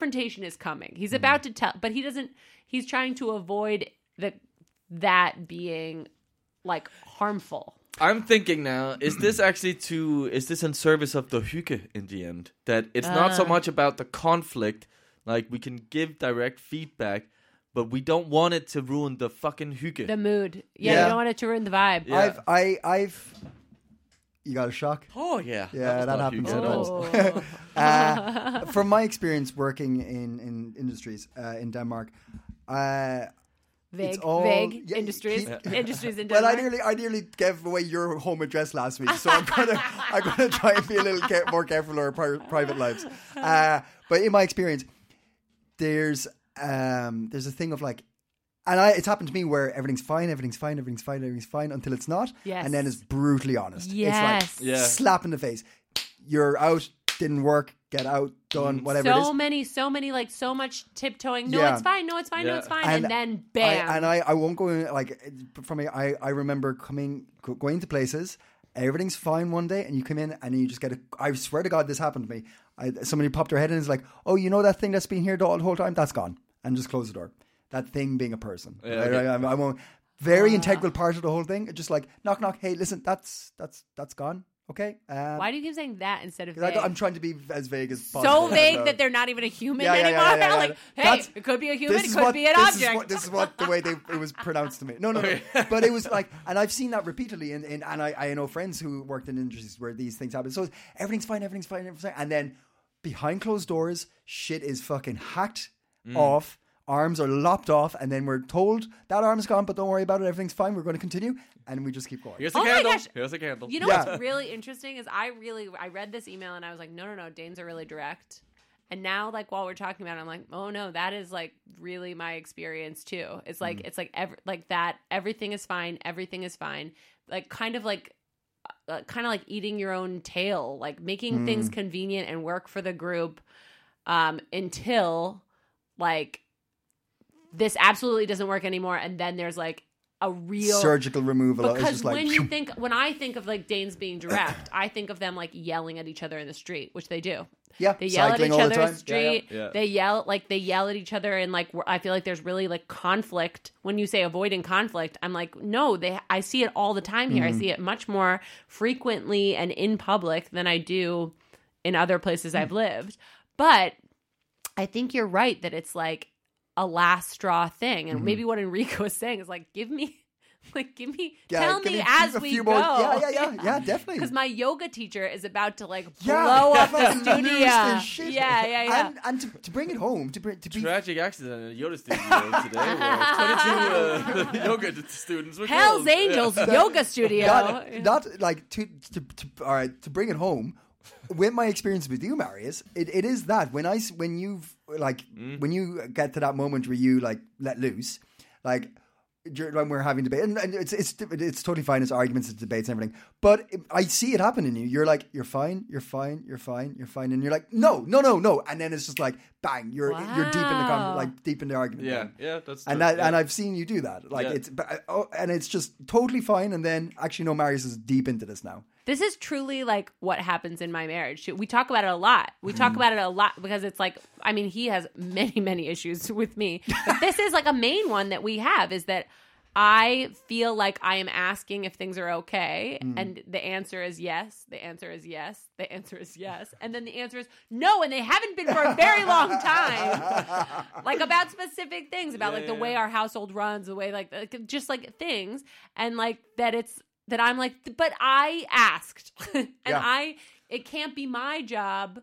[0.00, 0.94] Confrontation is coming.
[0.96, 2.30] He's about to tell, but he doesn't.
[2.66, 4.32] He's trying to avoid the
[4.90, 6.08] that being
[6.64, 7.74] like harmful.
[8.00, 12.06] I'm thinking now, is this actually to is this in service of the hygge in
[12.06, 12.52] the end?
[12.64, 13.48] That it's not so Ah.
[13.48, 14.86] much about the conflict,
[15.26, 17.26] like we can give direct feedback,
[17.74, 20.06] but we don't want it to ruin the fucking hygge.
[20.06, 20.62] The mood.
[20.74, 21.02] Yeah, Yeah.
[21.02, 22.06] you don't want it to ruin the vibe.
[22.06, 22.18] Yeah.
[22.18, 23.34] I've, I, I've.
[24.44, 25.06] You got a shock.
[25.16, 26.84] oh yeah, Yeah, was that happens at all.
[26.84, 27.44] sometimes.
[27.76, 27.80] Oh.
[27.82, 32.08] uh, from my experience working in in industries uh, in Denmark,
[32.68, 33.26] uh,
[33.92, 37.64] vague, it's all- vague yeah, industries, keep- industries in well, I nearly I nearly gave
[37.66, 39.78] away your home address last week, so I'm gonna
[40.14, 43.06] I'm gonna try and be a little ca- more careful of our pri- private lives.
[43.36, 44.84] Uh, but in my experience,
[45.76, 46.26] there's
[46.62, 48.02] um there's a thing of like.
[48.70, 51.72] And I, it's happened to me where everything's fine, everything's fine, everything's fine, everything's fine
[51.72, 52.32] until it's not.
[52.44, 52.64] Yes.
[52.64, 53.90] And then it's brutally honest.
[53.90, 54.44] Yes.
[54.44, 54.82] It's like Yeah.
[54.84, 55.64] slap in the face.
[56.26, 58.84] You're out, didn't work, get out, done, mm.
[58.84, 59.26] whatever it is.
[59.26, 61.50] so many, so many, like so much tiptoeing.
[61.50, 61.72] No, Yeah.
[61.74, 62.06] it's fine.
[62.06, 62.46] No, it's fine.
[62.46, 62.58] No, Yeah.
[62.58, 62.84] it's fine.
[62.86, 63.88] And, then bam.
[63.88, 65.20] I, and I, I won't go in like
[65.64, 65.88] from me.
[65.88, 68.38] I, I remember coming go- going to places.
[68.76, 71.00] Everything's fine one day, and you come in and you just get a.
[71.18, 72.44] I swear to God, this happened to me.
[72.78, 75.06] I, somebody popped their head in and is like, "Oh, you know that thing that's
[75.06, 75.92] been here the whole whole time?
[75.94, 77.32] That's gone." And just close the door.
[77.70, 78.80] That thing being a person.
[78.84, 79.26] Yeah, I, okay.
[79.28, 79.78] I, I won't.
[80.18, 81.72] Very integral part of the whole thing.
[81.72, 82.58] Just like knock knock.
[82.60, 84.44] Hey, listen, that's that's that's gone.
[84.70, 84.98] Okay.
[85.08, 86.84] Um, Why do you keep saying that instead of 'cause I, vague?
[86.84, 88.48] am trying to be as vague as possible.
[88.48, 90.22] so vague So- that they're not even a human Yeah, yeah, yeah, anymore.
[90.38, 91.96] yeah, yeah, like, hey, That's- it could be a human.
[92.04, 92.90] It could what- be an this object.
[92.92, 94.94] Is what, this is what the way they, it was pronounced to me.
[95.00, 95.40] No, no, no.
[95.70, 98.46] but it was like, and I've seen that repeatedly, in, in, and I, I know
[98.46, 100.52] friends who worked in industries where these things happen.
[100.52, 102.56] So everything's fine, everything's fine, everything's fine, and then
[103.02, 105.70] behind closed doors, shit is fucking hacked
[106.06, 106.14] Mm.
[106.16, 106.59] off.
[106.90, 110.20] Arms are lopped off, and then we're told that arm's gone, but don't worry about
[110.20, 110.24] it.
[110.26, 110.74] Everything's fine.
[110.74, 111.34] We're going to continue,
[111.68, 112.36] and we just keep going.
[112.38, 112.92] Here's a Oh my candle.
[112.92, 113.06] gosh.
[113.14, 113.70] Here's a candle.
[113.70, 114.04] You know Yeah.
[114.06, 117.06] what's really interesting is I really I read this email and I was like, no,
[117.06, 118.40] no, no, Danes are really direct.
[118.90, 121.52] And now, like while we're talking about it, I'm like, oh no, that is like
[121.78, 123.40] really my experience too.
[123.46, 124.96] It's like it's like ev- like that.
[125.12, 125.98] Everything is fine.
[126.04, 126.90] Everything is fine.
[127.28, 128.12] Like kind of like
[128.88, 132.82] uh, kind of like eating your own tail, like making things convenient and work for
[132.82, 133.40] the group
[134.08, 135.40] um, until
[135.98, 136.40] like
[137.52, 138.96] this absolutely doesn't work anymore.
[138.96, 139.84] And then there's like
[140.20, 141.64] a real Surgical removal.
[141.66, 144.68] It's because just like when you think when I think of like Danes being direct,
[144.72, 147.46] I think of them like yelling at each other in the street, which they do.
[147.78, 149.46] yeah, They yell at each other the in the street.
[149.50, 149.70] Yeah, yeah.
[149.72, 152.68] They yell like they yell at each other and like I feel like there's really
[152.68, 155.16] like conflict when you say avoiding conflict.
[155.22, 157.44] I'm like no, they I see it all the time here.
[157.44, 157.58] I mm-hmm.
[157.58, 161.32] see it much more frequently and in public than I do
[161.82, 162.72] in other places I've mm.
[162.72, 163.16] lived.
[163.56, 163.94] But
[164.76, 166.29] I think you're right that it's like
[166.76, 170.16] a last straw thing, and maybe what Enrico is saying is like, give me,
[170.74, 172.62] like, give me, Yeah, tell give me me as we go.
[172.64, 174.14] more- yeah, yeah, yeah, yeah, definitely.
[174.14, 177.52] Because my yoga teacher is about to like Yeah, blow up the studio.
[177.52, 179.06] Yeah, yeah, yeah.
[179.08, 181.72] And, and to, to bring it home, to bring to be Tragic accident in a
[181.72, 182.18] yoga studio
[182.62, 186.08] today 22 uh, yoga students were Hell's killed.
[186.08, 187.46] Angels yoga studio.
[187.46, 190.74] not, not like to, to, to all right to bring it home
[191.34, 194.76] with my experience with you marius it, it is that when i s- when you've
[194.98, 195.58] like mm.
[195.60, 198.18] when you get to that moment where you like let loose
[198.64, 198.90] like
[199.72, 202.90] when we're having debate and, and it's it's it's totally fine it's arguments it's debates
[202.90, 206.44] and everything but i see it happen in you you're like you're fine you're fine
[206.46, 209.18] you're fine you're fine and you're like no no no no and then it's just
[209.18, 212.32] like bang you're you're deep in the con- like deep in the argument Yeah, then.
[212.38, 213.26] yeah, that's and that, yeah.
[213.26, 214.30] and I've seen you do that.
[214.30, 214.52] Like Yeah.
[214.54, 216.72] it's, but, oh, and it's just totally fine.
[216.72, 218.84] And then actually, no, Marius is deep into this now.
[219.10, 221.50] This is truly like what happens in my marriage.
[221.52, 222.52] We talk about it a lot.
[222.62, 225.88] We talk about it a lot because it's like, I mean, he has many, many
[225.88, 226.82] issues with me.
[227.06, 229.26] But this is like a main one that we have is that
[229.74, 233.14] I feel like I am asking if things are okay, Mm.
[233.16, 234.64] and the answer is yes.
[234.68, 235.60] The answer is yes.
[235.76, 238.82] The answer is yes, and then the answer is no, and they haven't been for
[238.82, 240.66] a very long time.
[241.04, 244.32] like about specific things, about like the way our household runs, the way like,
[244.66, 245.62] just like things,
[245.96, 250.00] and like that it's that I'm like, but I asked, and Yeah.
[250.02, 250.36] I
[250.68, 252.20] it can't be my job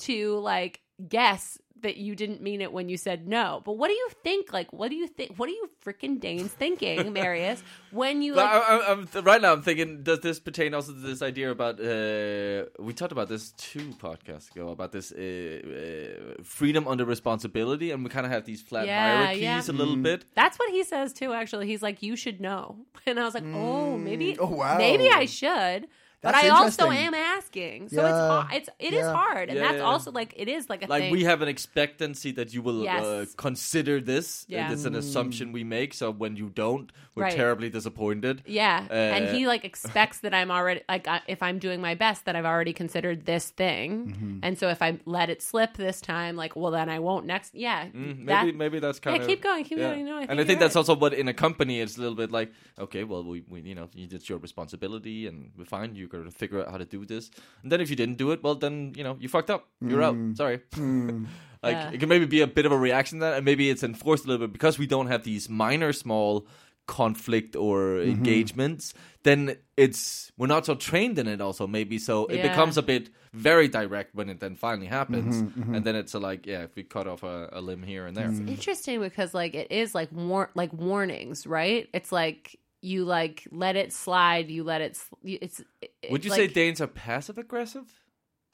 [0.00, 3.62] to like guess that you didn't mean it when you said no.
[3.64, 4.52] But what do you think?
[4.52, 5.36] Like, what do you think?
[5.36, 8.48] What are you freaking Danes thinking, Marius, when you like?
[8.50, 9.52] I, I, I'm right now.
[9.52, 11.80] I'm thinking, does this pertain also to this idea about?
[11.80, 17.90] Uh, we talked about this two podcasts ago about this uh, uh, freedom under responsibility,
[17.90, 19.62] and we kind of have these flat Yeah, hierarchies yeah.
[19.68, 20.24] a little bit.
[20.34, 21.32] That's what he says too.
[21.32, 24.78] Actually, he's like, "You should know," and I was like, "Oh, maybe, Oh, wow.
[24.78, 25.88] maybe I should."
[26.22, 28.28] But I also am asking, so it's Yeah.
[28.28, 28.52] hard.
[28.52, 29.12] It's it is Yeah.
[29.14, 29.84] hard, and Yeah, that's yeah.
[29.92, 31.12] also like it is like a Like thing.
[31.12, 34.44] we have an expectancy that you will uh, consider this.
[34.48, 34.70] Yeah.
[34.72, 35.94] It's an assumption we make.
[35.94, 37.32] So when you don't, we're Right.
[37.36, 38.42] terribly disappointed.
[38.46, 41.94] Yeah, and Uh, he like expects that I'm already like I- if I'm doing my
[41.94, 44.38] best that I've already considered this thing, Mm-hmm.
[44.44, 47.54] and so if I let it slip this time, like well then I won't next.
[47.54, 50.26] Yeah, Mm, that- maybe maybe that's kind Yeah, of keep going, keep going, no, I
[50.28, 50.80] and I think that's right.
[50.80, 53.74] also what in a company it's a little bit like okay, well we, we you
[53.74, 56.09] know it's your responsibility and we find fine.
[56.12, 57.30] You're gonna figure out how to do this,
[57.62, 59.68] and then if you didn't do it, well then you know you fucked up.
[59.80, 60.14] You're out.
[60.14, 60.36] Mm.
[60.36, 60.58] Sorry.
[60.72, 61.26] Mm.
[61.62, 61.90] like Yeah.
[61.90, 64.24] it can maybe be a bit of a reaction to that, and maybe it's enforced
[64.24, 66.46] a little bit because we don't have these minor small
[66.86, 68.10] conflict or mm-hmm.
[68.10, 68.92] engagements
[69.22, 72.48] then it's we're not so trained in it also maybe so it Yeah.
[72.48, 75.74] becomes a bit very direct when it then finally happens mm-hmm, mm-hmm.
[75.76, 78.16] and then it's a like yeah if we cut off a, a limb here and
[78.16, 78.40] there mm.
[78.40, 81.88] it's interesting because like it is like war- like warnings, right?
[81.92, 84.96] It's like you like let it slide, you let it.
[84.96, 85.62] Sl- it's.
[85.82, 87.84] it's would you like, say danes are passive aggressive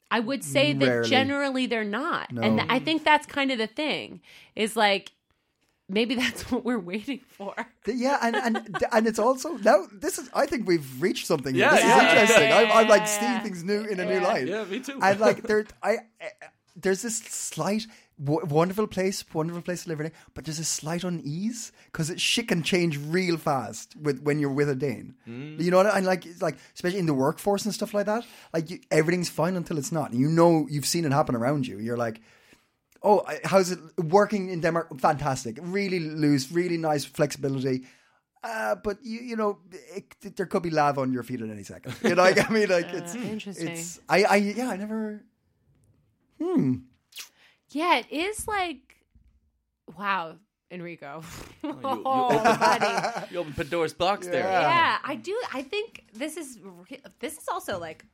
[0.09, 4.21] I would say that generally they're not, and I think that's kind of the thing.
[4.55, 5.11] Is like
[5.89, 7.53] maybe that's what we're waiting for.
[7.85, 11.53] Yeah, and and and it's also now this is I think we've reached something.
[11.53, 11.65] here.
[11.65, 12.49] Yeah, this yeah, is interesting.
[12.49, 13.43] yeah, yeah, I'm, I'm like yeah, seeing yeah.
[13.43, 14.47] things new in a new light.
[14.47, 16.29] yeah me too And like there, I, I
[16.75, 17.85] there's this slight
[18.23, 22.47] w- wonderful place, wonderful place to live in, but there's a slight unease because shit
[22.47, 25.15] can change real fast with when you're with a Dane.
[25.59, 25.85] You know what?
[25.87, 28.25] I- And like, like especially in the workforce and stuff like that.
[28.53, 30.13] Like you, everything's fine until it's not.
[30.13, 31.79] You know, you've seen it happen around you.
[31.79, 32.21] You're like.
[33.03, 34.99] Oh, I- how's it working in Denmark?
[34.99, 37.85] Fantastic, really loose, really nice flexibility.
[38.43, 39.59] Uh, but you, you know,
[39.95, 41.93] it, there could be lava on your feet at any second.
[42.03, 43.67] You know, like, I mean, like it's interesting.
[43.67, 45.23] It's I, I, yeah, I never.
[47.69, 48.95] Yeah, it is like
[49.97, 50.35] wow,
[50.71, 51.23] Enrico.
[51.63, 55.37] you, you, Oh, opened, you opened pandora's box there yeah, I do.
[55.53, 56.59] I think this is
[57.19, 58.05] this is also like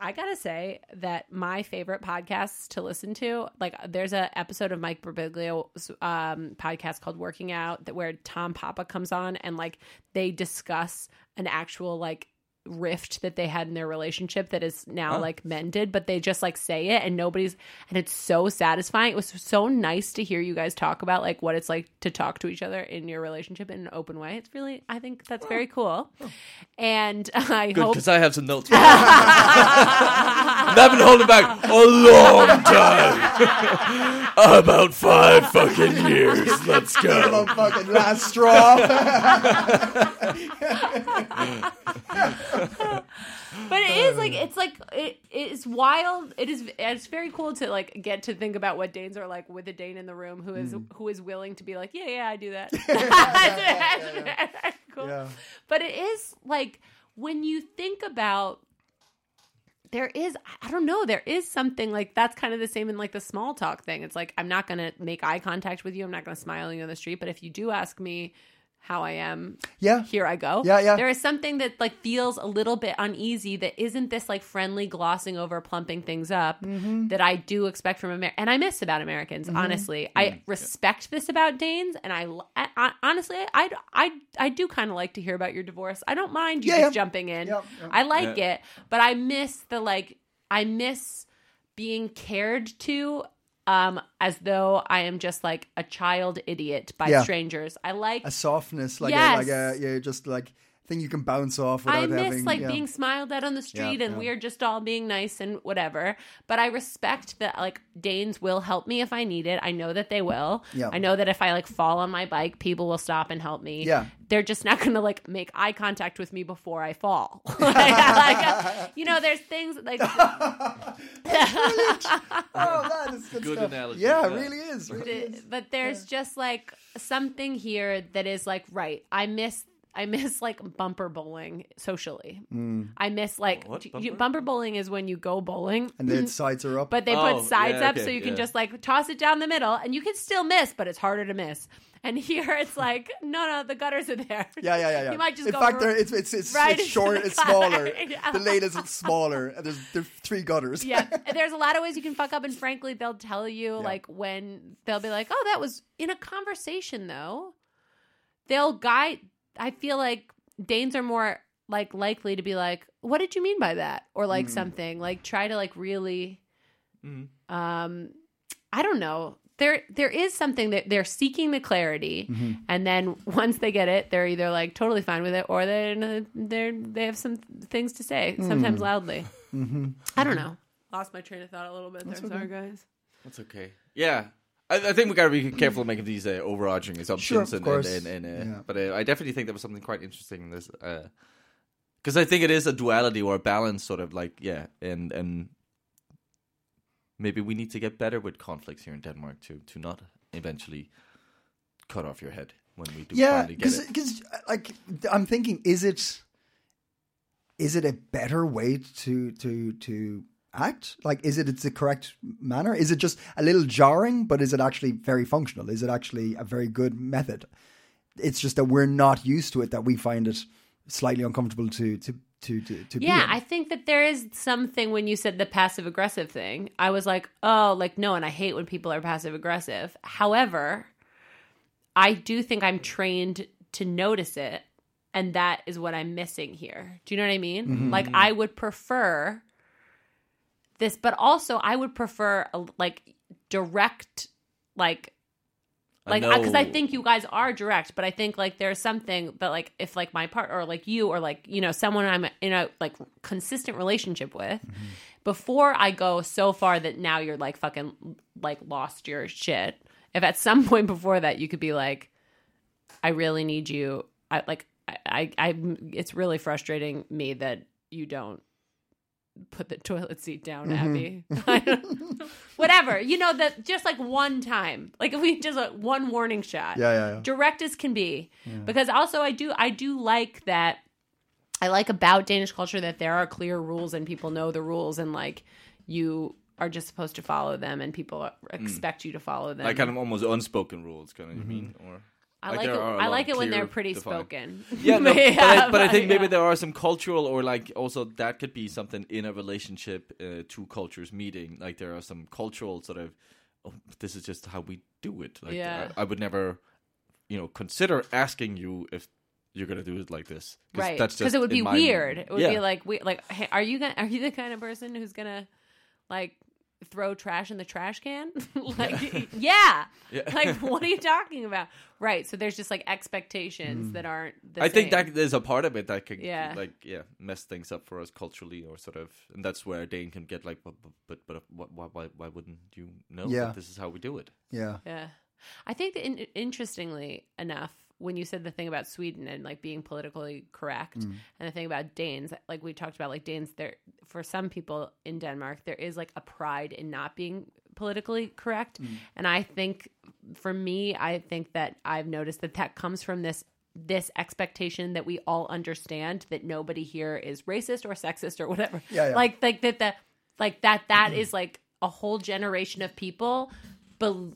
[0.00, 4.80] I gotta say that my favorite podcasts to listen to, like there's a episode of
[4.80, 9.78] Mike Birbiglia's um, podcast called Working Out that where Tom Papa comes on and like
[10.12, 12.26] they discuss an actual like
[12.66, 16.42] rift that they had in their relationship that is now like mended, but they just
[16.42, 17.56] like say it and nobody's
[17.88, 19.12] and it's so satisfying.
[19.12, 22.10] It was so nice to hear you guys talk about like what it's like to
[22.10, 24.36] talk to each other in your relationship in an open way.
[24.36, 26.10] It's really I think that's very cool.
[26.78, 28.70] And I Good, hope because I have some notes.
[30.76, 34.28] I've been holding back a long time.
[34.36, 36.66] About five fucking years.
[36.66, 37.46] Let's go.
[37.46, 38.76] Fucking last straw.
[43.68, 46.34] but it is like it's like it is wild.
[46.36, 49.48] It is it's very cool to like get to think about what Danes are like
[49.48, 50.84] with a Dane in the room who is mm.
[50.94, 52.72] who is willing to be like, yeah, yeah, I do that.
[54.94, 55.08] cool.
[55.08, 55.28] Yeah.
[55.68, 56.80] But it is like
[57.14, 58.60] when you think about
[59.92, 62.98] there is I don't know, there is something like that's kind of the same in
[62.98, 64.02] like the small talk thing.
[64.02, 66.04] It's like I'm not going to make eye contact with you.
[66.04, 68.00] I'm not going to smile at you on the street, but if you do ask
[68.00, 68.34] me
[68.86, 70.02] how I am, Yeah.
[70.02, 70.60] here I go.
[70.62, 70.96] Yeah, yeah.
[70.96, 74.86] There is something that like feels a little bit uneasy that isn't this like friendly
[74.86, 77.08] glossing over, plumping things up Mm-hmm.
[77.08, 79.48] that I do expect from Amer- and I miss about Americans.
[79.48, 80.18] Honestly, Mm-hmm.
[80.18, 84.90] I respect this about Danes, and I, I, I honestly, I, I, I do kind
[84.90, 86.02] of like to hear about your divorce.
[86.06, 87.00] I don't mind you Yeah, just yeah.
[87.02, 87.48] jumping in.
[87.48, 87.88] Yeah, yeah.
[87.90, 90.18] I like it, but I miss the like.
[90.50, 91.24] I miss
[91.74, 93.24] being cared to.
[93.66, 97.22] Um, as though I am just like a child idiot by Yeah.
[97.22, 97.78] strangers.
[97.82, 99.34] I like a softness, like Yes.
[99.34, 100.52] a, like a, yeah, just like
[100.86, 102.68] thing you can bounce off without I miss having like yeah.
[102.68, 104.18] being smiled at on the street and yeah.
[104.18, 106.16] we're just all being nice and whatever.
[106.46, 109.58] But I respect that like Danes will help me if I need it.
[109.62, 110.62] I know that they will.
[110.74, 110.90] Yeah.
[110.92, 113.62] I know that if I like fall on my bike, people will stop and help
[113.62, 113.84] me.
[113.84, 114.06] Yeah.
[114.28, 117.40] They're just not gonna like make eye contact with me before I fall.
[117.58, 120.00] like, like, you know, there's things like
[122.56, 122.88] Oh,
[123.34, 123.72] good, Good stuff.
[123.72, 124.40] analogy, Yeah, it yeah.
[124.40, 124.90] really is.
[124.90, 125.40] Really is.
[125.42, 129.04] but there's just like something here that is like right.
[129.12, 129.64] I miss
[129.96, 132.40] I miss like bumper bowling socially.
[132.52, 132.88] Mm.
[132.96, 134.16] I miss like What, you- bumper?
[134.16, 136.90] bumper bowling is when you go bowling And the sides are up.
[136.90, 138.34] but they Oh, put sides yeah, up so okay, you can yeah.
[138.36, 141.24] just like toss it down the middle and you can still miss, but it's harder
[141.26, 141.68] to miss.
[142.02, 144.46] And here it's like, no, no, the gutters are there.
[144.60, 145.12] yeah, yeah, yeah, yeah.
[145.12, 147.20] You might just In go fact, r- there- it's it's it's, right it's into short,
[147.20, 147.70] the it's smaller.
[147.70, 147.92] gutter.
[148.08, 148.32] Yeah.
[148.32, 150.84] The lane is smaller, and there's there's three gutters.
[150.84, 153.76] yeah, there's a lot of ways you can fuck up, and frankly, they'll tell you
[153.80, 157.54] like when they'll be like, "Oh, that was in a conversation." Though
[158.48, 159.20] they'll guide.
[159.58, 160.32] I feel like
[160.64, 164.26] Danes are more like likely to be like, "What did you mean by that?" or
[164.26, 164.50] like mm.
[164.50, 166.40] something like try to like really,
[167.04, 167.28] mm.
[167.48, 168.10] um,
[168.72, 169.38] I don't know.
[169.56, 172.52] There, there is something that they're seeking the clarity, mm-hmm.
[172.68, 176.24] and then once they get it, they're either like totally fine with it, or they
[176.34, 178.46] they they have some things to say, mm.
[178.46, 179.24] sometimes loudly.
[179.54, 179.88] Mm-hmm.
[180.16, 180.44] I don't mm-hmm.
[180.44, 180.56] know.
[180.92, 182.28] Lost my train of thought a little bit there.
[182.28, 182.84] Sorry, guys.
[183.24, 183.72] That's okay.
[183.94, 184.26] Yeah.
[184.74, 188.06] I, I think we gotta be careful making these uh, overarching assumptions, of and, and,
[188.06, 188.62] and, and uh, Yeah.
[188.66, 190.68] but uh, I definitely think there was something quite interesting in this,
[192.02, 195.12] because I think it is a duality or a balance, sort of like yeah, and
[195.12, 195.48] and
[197.18, 200.00] maybe we need to get better with conflicts here in Denmark to to not
[200.32, 200.90] eventually
[201.88, 203.86] cut off your head when we do yeah finally get it.
[203.86, 204.72] because like
[205.12, 206.22] i'm thinking is it
[207.58, 212.14] is it a better way to to to act like is it it's the correct
[212.40, 215.90] manner is it just a little jarring but is it actually very functional is it
[215.90, 217.44] actually a very good method
[218.18, 220.44] it's just that we're not used to it that we find it
[220.88, 222.14] slightly uncomfortable to to
[222.44, 223.26] to to, to be Yeah.
[223.28, 226.70] I think that there is something when you said the passive aggressive thing.
[226.78, 229.96] I was like, oh, like no, and I hate when people are passive aggressive.
[230.02, 230.86] However,
[231.96, 234.62] I do think I'm trained to notice it,
[235.12, 237.00] and that is what I'm missing here.
[237.06, 237.66] Do you know what I mean?
[237.66, 237.90] Mm-hmm.
[237.90, 239.42] Like I would prefer
[240.78, 243.14] this, but also I would prefer a, like
[243.48, 244.28] direct,
[244.76, 245.14] like
[246.06, 249.32] like because I, know- think you guys are direct, but I think like there's something
[249.38, 252.26] that like if like my partner or like you or like you know someone I'm
[252.42, 254.84] in a like consistent relationship with, mm-hmm.
[255.24, 259.76] before I go so far that now you're like fucking like lost your shit.
[260.14, 262.10] If at some point before that you could be like,
[263.02, 264.04] I really need you.
[264.30, 265.54] I like I I, I
[265.92, 268.42] it's really frustrating me that you don't
[269.50, 270.88] put the toilet seat down, mm-hmm.
[270.88, 271.24] Abby.
[271.46, 272.22] I don't-
[272.56, 273.00] Whatever.
[273.00, 274.92] You know that just like one time.
[275.00, 276.76] Like if we just like one warning shot.
[276.76, 277.20] Yeah, yeah, yeah.
[277.22, 278.30] Direct as can be.
[278.64, 280.78] Because also I do I do like that
[281.60, 284.98] I like about Danish culture that there are clear rules and people know the rules
[284.98, 285.44] and like
[285.86, 288.32] you are just supposed to follow them and people mm.
[288.50, 289.66] expect you to follow them.
[289.66, 291.50] like kind of almost unspoken rules, kind of you mm-hmm.
[291.50, 292.02] mean, or
[292.44, 292.76] I like like, it.
[292.76, 294.64] are a I lot like it when they're pretty defined- spoken.
[294.82, 298.04] yeah, no, but, I, but I think maybe there are some cultural or like also
[298.16, 301.58] that could be something in a relationship, uh, two cultures meeting.
[301.60, 303.10] Like there are some cultural sort of,
[303.64, 305.40] oh, this is just how we do it.
[305.42, 305.88] Like Yeah.
[305.96, 306.58] I, I would never,
[307.28, 309.08] you know, consider asking you if
[309.54, 312.28] you're gonna do it like this, right That's because it would be my- weird it
[312.30, 312.50] would yeah.
[312.50, 315.12] be like we like hey, are you gonna are you the kind of person who's
[315.12, 315.46] gonna
[316.10, 316.32] like
[316.90, 318.30] throw trash in the trash can
[318.78, 319.84] like yeah.
[320.10, 320.22] Yeah.
[320.32, 323.92] like what are you talking about right so there's just like expectations hmm.
[323.92, 325.06] that aren't the I think same.
[325.06, 326.54] that there's a part of it that could, Yeah.
[326.56, 330.10] like, yeah, mess things up for us culturally, or sort of, and that's where Dane
[330.10, 330.74] can get like, but,
[331.08, 333.46] but, but, but why, why, why wouldn't you know Yeah.
[333.46, 334.30] that this is how we do it?
[334.50, 335.08] yeah Yeah.
[335.66, 339.62] I think that in, interestingly enough, when you said the thing about Sweden and like
[339.62, 341.14] being politically correct, Mm.
[341.38, 343.76] and the thing about Danes, like we talked about, like Danes, there
[344.06, 348.80] for some people in Denmark, there is like a pride in not being politically correct,
[348.80, 348.96] Mm.
[349.16, 349.88] and I think
[350.34, 353.44] for me, I think that I've noticed that that comes from this
[353.76, 358.80] this expectation that we all understand that nobody here is racist or sexist or whatever.
[358.88, 359.16] Yeah, yeah.
[359.16, 359.94] Like like that the
[360.38, 363.50] like that that is like a whole generation of people
[363.98, 364.32] bel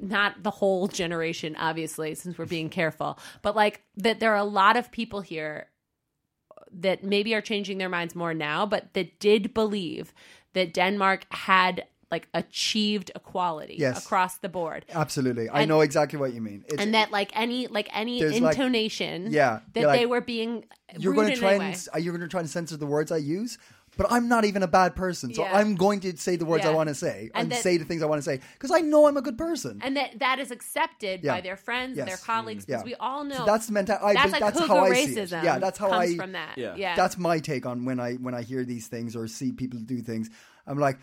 [0.00, 4.44] not the whole generation obviously since we're being careful but like that there are a
[4.44, 5.68] lot of people here
[6.72, 10.12] that maybe are changing their minds more now but that did believe
[10.52, 14.04] that Denmark had like achieved equality Yes.
[14.04, 17.66] across the board absolutely i know exactly what you mean it's, and that like any
[17.66, 20.66] like any There's, like- intonation Yeah, that like, they were being
[20.98, 21.76] you're going to try and way.
[21.92, 23.58] are you going to try and censor the words I use?
[23.96, 25.32] But I'm not even a bad person.
[25.34, 25.56] So Yeah.
[25.56, 26.74] I'm going to say the words I Yeah.
[26.76, 28.80] want to say and, And that- say the things I want to say because I
[28.80, 29.80] know I'm a good person.
[29.82, 31.34] and that that is accepted Yeah.
[31.34, 32.06] by their friends, Yes.
[32.06, 32.68] their colleagues, mm.
[32.68, 32.86] because Yeah.
[32.86, 34.14] we all know So that's the mentality.
[34.14, 35.28] that's like that's cougar how I see it.
[35.30, 35.42] racism.
[35.44, 36.16] Yeah, that's how comes I.
[36.16, 36.56] from that.
[36.56, 36.74] Yeah.
[36.76, 36.94] yeah.
[36.96, 40.00] That's my take on when I when I hear these things or see people do
[40.02, 40.30] things.
[40.66, 40.98] I'm like,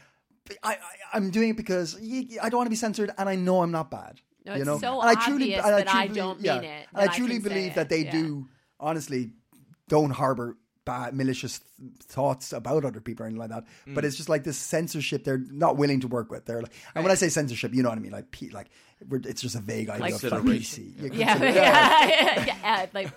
[0.64, 0.78] I, I
[1.14, 3.62] I'm doing it because y- y- I don't want to be censored, and I know
[3.62, 4.20] I'm not bad.
[4.46, 6.88] No, you it's know, so and obvious and that I truly- don't yeah, mean it,
[6.91, 8.12] And I that I truly can say believe it, that they yeah.
[8.12, 9.32] do honestly
[9.88, 13.66] don't harbor bad malicious th- thoughts about other people or anything like that.
[13.88, 13.96] Mm.
[13.96, 16.46] But it's just like this censorship they're not willing to work with.
[16.46, 18.70] They're like, and when I say censorship, you know what I mean, like P, like
[19.10, 20.42] we're, it's just a vague idea Like of like.
[20.44, 21.02] PC.
[21.02, 23.10] You yeah, yeah, yeah, yeah, like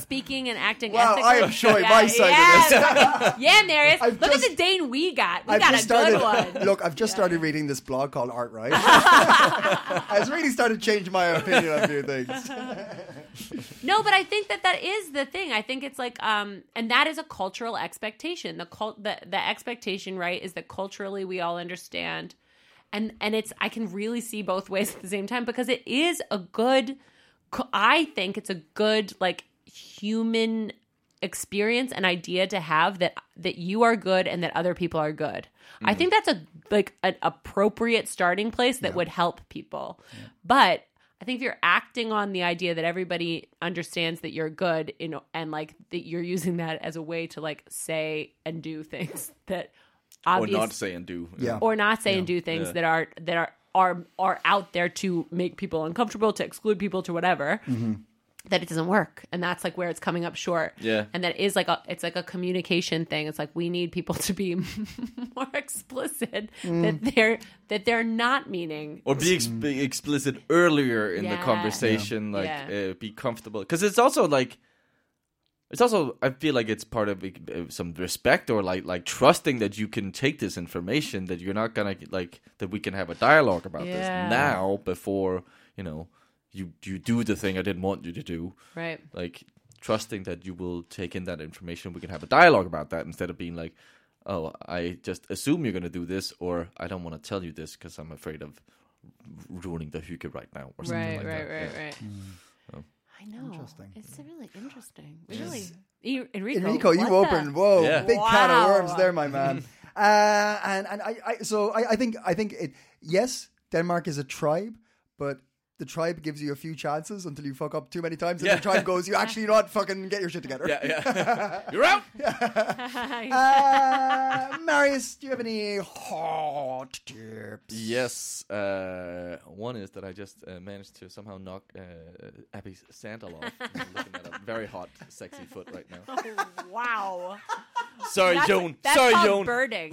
[0.00, 0.92] speaking and acting.
[0.92, 1.28] Wow, ethically.
[1.30, 3.34] I am showing yeah, my side yeah, of this.
[3.38, 4.00] yeah, Marius.
[4.00, 5.46] I've Look just- at the Dane we got.
[5.46, 6.12] We I've got a just started.
[6.12, 6.22] good
[6.54, 6.64] one.
[6.64, 8.72] Look, I've just started reading this blog called Alt Right.
[8.74, 12.50] I've really started changing my opinion on a few things.
[13.82, 15.52] No, but I think that that is the thing.
[15.52, 18.58] I think it's like, um, and that is a cultural expectation.
[18.58, 22.34] The cult, the the expectation, right, is that culturally we all understand,
[22.92, 25.86] and and it's I can really see both ways at the same time because it
[25.86, 26.96] is a good.
[27.72, 30.72] I think it's a good like human
[31.22, 35.12] experience and idea to have that that you are good and that other people are
[35.12, 35.48] good.
[35.82, 40.00] I think that's a like an appropriate starting place that would help people.
[40.44, 40.84] But
[41.20, 45.08] I think if you're acting on the idea that everybody understands that you're good, you
[45.08, 48.82] know, and like that you're using that as a way to like say and do
[48.82, 49.70] things that
[50.26, 51.28] or not say and do.
[51.38, 51.58] Yeah.
[51.60, 52.72] or not say and do things Yeah.
[52.72, 57.02] that are that are are are out there to make people uncomfortable, to exclude people,
[57.02, 57.60] to whatever.
[57.68, 57.94] Mm-hmm.
[58.48, 60.72] That it doesn't work, and that's like where it's coming up short.
[60.80, 61.04] Yeah.
[61.12, 63.26] and that is like a it's like a communication thing.
[63.26, 64.54] It's like we need people to be
[65.36, 67.38] more explicit that they're
[67.68, 69.02] that they're not meaning.
[69.04, 71.42] or be, ex- be explicit earlier in the Yeah.
[71.42, 72.90] conversation like Yeah.
[72.90, 74.56] Uh, be comfortable because it's also like
[75.70, 77.28] it's also i feel like it's part of uh,
[77.68, 81.74] some respect or like like trusting that you can take this information that you're not
[81.74, 83.96] gonna like that we can have a dialogue about Yeah.
[83.96, 85.44] this now before
[85.76, 86.08] you know
[86.52, 89.00] you you do the thing i didn't want you to do Right.
[89.12, 89.42] like
[89.80, 93.06] trusting that you will take in that information we can have a dialogue about that
[93.06, 93.74] instead of being like
[94.26, 97.42] oh i just assume you're going to do this or i don't want to tell
[97.44, 98.60] you this because i'm afraid of
[99.48, 101.60] ruining the hygge right now or something Right, like right, that.
[101.60, 101.84] right, Yeah.
[101.84, 101.96] right.
[102.72, 102.84] So.
[103.20, 103.52] I know.
[103.52, 103.92] Interesting.
[103.96, 105.18] It's really interesting.
[105.28, 105.62] We really,
[106.34, 106.58] Enrico.
[106.66, 108.02] Enrico, you what the- opened whoa, Yeah.
[108.02, 109.62] big can of worms there, my man.
[109.96, 112.72] uh, and and I, I so I, I think I think it
[113.02, 114.74] yes, Denmark is a tribe,
[115.18, 115.40] but
[115.80, 118.48] the tribe gives you a few chances until you fuck up too many times, and
[118.48, 118.56] Yeah.
[118.56, 119.70] the tribe goes, "You actually not?
[119.70, 122.02] Fucking get your shit together." yeah yeah you're out
[123.40, 127.74] Uh, Marius, do you have any hot tips?
[127.74, 131.82] yes uh, one is that i just uh, managed to somehow knock uh,
[132.54, 136.02] abby's sandal off I'm looking at a very hot sexy foot right now
[136.70, 137.36] wow.
[138.10, 139.90] sorry That's, joan that's sorry called joan birding.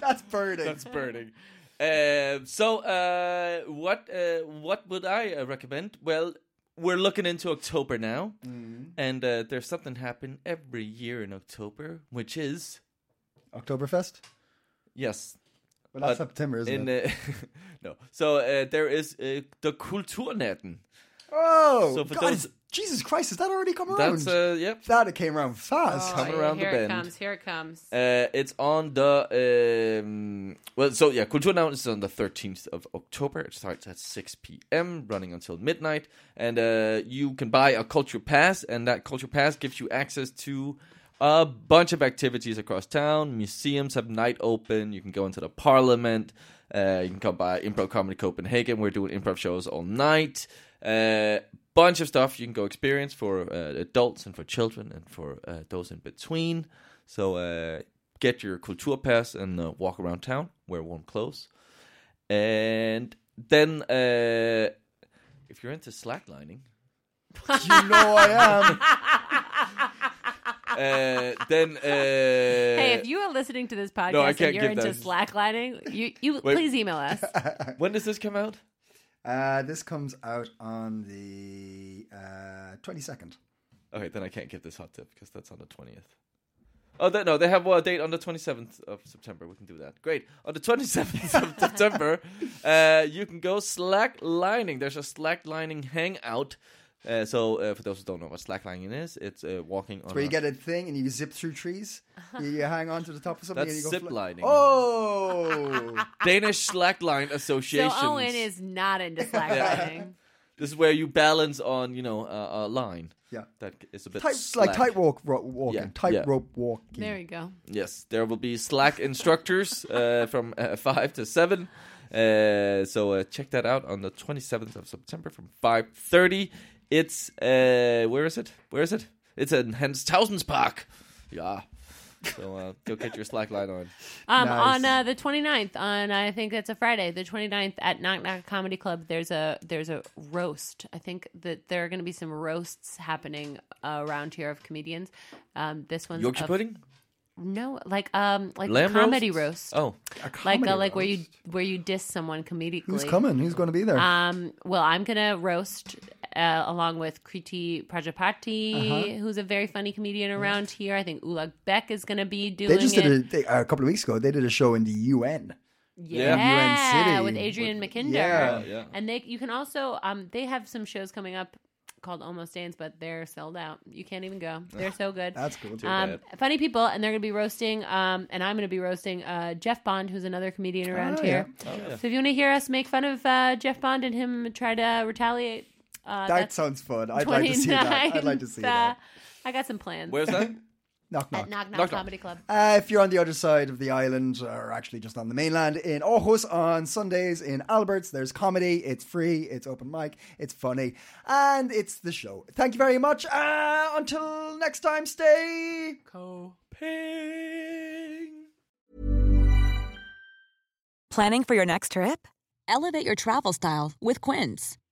[0.00, 0.64] That's birding.
[0.66, 1.32] That's burning.
[1.80, 5.96] Um, so, uh, what uh, what would I uh, recommend?
[6.02, 6.34] Well,
[6.76, 8.34] we're looking into October now,
[8.98, 12.80] and uh, there's something happen every year in October, which is
[13.54, 14.20] Oktoberfest.
[14.94, 15.38] yes,
[15.94, 17.06] Well, that's Uh, September, isn't in it?
[17.06, 17.10] uh,
[17.82, 17.96] no.
[18.10, 20.78] So uh, there is uh, the Kulturnatten.
[21.32, 24.18] oh, so for God, those- Jesus Christ, has that already come around?
[24.18, 24.84] That's uh, yep.
[24.84, 26.14] that it came around fast.
[26.14, 26.76] Come around the bend.
[26.76, 27.16] here it comes.
[27.16, 27.92] Here it comes.
[27.92, 33.40] Uh, it's on the um, well, so yeah, Kulturnatten is on the thirteenth of October.
[33.40, 36.06] It starts at six p.m., running until midnight,
[36.36, 40.30] and uh, you can buy a culture pass, and that culture pass gives you access
[40.30, 40.78] to
[41.20, 43.36] a bunch of activities across town.
[43.36, 44.92] Museums have night open.
[44.92, 46.32] You can go into the Parliament.
[46.72, 48.78] Uh, you can come by Improv Comedy Copenhagen.
[48.78, 50.46] We're doing improv shows all night.
[50.82, 51.40] Uh,
[51.74, 55.38] bunch of stuff you can go experience for uh, adults and for children and for
[55.46, 56.66] uh, those in between.
[57.06, 57.80] So uh,
[58.20, 61.48] get your culture pass and uh, walk around town, wear warm clothes,
[62.28, 64.70] and then uh,
[65.48, 66.60] if you're into slacklining,
[67.48, 68.80] you know I am.
[70.70, 74.90] uh, then uh, Hey, if you are listening to this podcast can't and you're into
[74.90, 76.54] slacklining, you you Wait.
[76.54, 77.22] please email us.
[77.78, 78.56] when does this come out?
[79.24, 83.36] Uh, this comes out on the uh, 22nd.
[83.92, 86.14] Okay, then I can't give this hot tip because that's on the twentieth.
[86.98, 89.48] Oh they, no, they have a date on the twenty seventh of September.
[89.48, 90.00] We can do that.
[90.00, 90.28] Great.
[90.44, 92.20] On the twenty seventh of September,
[92.64, 94.78] uh, you can go slacklining.
[94.78, 96.56] There's a slacklining hangout.
[97.08, 100.14] Uh, so uh, for those who don't know what slacklining is, it's uh, walking on.
[100.14, 102.02] Where you get a thing and you zip through trees.
[102.38, 104.22] you, you hang on to the top of something That's and you go zip fly-
[104.28, 104.44] lining.
[104.46, 106.04] Oh!
[106.24, 107.90] Danish Slackline association.
[107.90, 108.06] So Association.
[108.06, 110.12] Owen is not into slacklining.
[110.58, 113.12] This is where you balance on, you know, a, a line.
[113.32, 113.44] Yeah.
[113.60, 114.66] That is a bit Tight, slack.
[114.68, 116.62] like tightrope ro- walking, Yeah, tightrope yeah.
[116.62, 117.00] walking.
[117.00, 117.52] There you go.
[117.66, 121.68] Yes, there will be Slack instructors uh, from uh, five to seven.
[122.12, 126.50] Uh, so uh, check that out on the twenty seventh of September from five thirty.
[126.90, 128.52] It's uh, where is it?
[128.70, 129.06] Where is it?
[129.36, 130.86] It's in Hans Tavsens Park.
[131.30, 131.60] Yeah.
[132.36, 133.88] So uh, go get your Slack line on.
[134.28, 134.76] Um, Nice.
[134.76, 138.44] on uh, the 29th, on I think it's a Friday, the 29th at Knock Knock
[138.44, 139.04] Comedy Club.
[139.08, 140.84] There's a there's a roast.
[140.92, 144.62] I think that there are going to be some roasts happening uh, around here of
[144.62, 145.10] comedians.
[145.56, 146.76] Um, this one's Yorkshire of- pudding,
[147.38, 149.72] No, like um, like lamb comedy roasts?
[149.72, 149.76] roast.
[149.76, 152.82] Oh, like comedy uh, like where you where you diss someone comedically.
[152.84, 153.38] Who's coming?
[153.38, 153.98] Who's going to be there?
[153.98, 155.96] Um, well, I'm gonna roast
[156.36, 159.18] uh, along with Kriti Prajapati, Uh-huh.
[159.18, 160.94] who's a very funny comedian around here.
[160.96, 163.02] I think Ulag Beck is gonna be doing they just it.
[163.02, 164.18] did a, they, a couple of weeks ago.
[164.18, 165.54] They did a show in the UN.
[165.96, 168.12] yeah, UN City with Adrian McKinder.
[168.12, 168.58] yeah.
[168.60, 168.84] yeah.
[168.94, 171.56] And they you can also um they have some shows coming up
[172.02, 173.78] called Almost Dance, but they're sold out.
[173.86, 174.62] You can't even go.
[174.72, 175.34] They're so good.
[175.34, 175.76] That's cool.
[175.76, 175.86] Too.
[175.86, 178.78] Um, funny people, and they're going to be roasting, um, and I'm going to be
[178.78, 181.46] roasting uh, Jeff Bond, who's another comedian around Oh, here.
[181.62, 181.96] yeah.
[181.98, 184.50] So if you want to hear us make fun of uh, Jeff Bond and him
[184.54, 185.68] try to retaliate,
[186.04, 187.10] uh, that sounds fun.
[187.10, 188.14] I'd like to see that.
[188.14, 188.98] I'd like to see 29th, uh, that.
[189.44, 190.10] I got some plans.
[190.12, 190.50] where's that?
[191.12, 191.42] Knock knock.
[191.42, 191.90] At Knock Knock, Knock Knock.
[191.90, 192.38] Comedy Club.
[192.48, 195.34] Uh, if you're on the other side of the island, or actually just on the
[195.34, 198.76] mainland, in Aarhus on Sundays, in Alberts, there's comedy.
[198.84, 200.94] It's free, it's open mic, it's funny,
[201.26, 202.46] and it's the show.
[202.54, 203.26] Thank you very much.
[203.26, 205.96] Uh, until next time, stay.
[206.70, 208.28] Ping.
[211.10, 212.28] Planning for your next trip?
[212.68, 214.78] Elevate your travel style with Quince.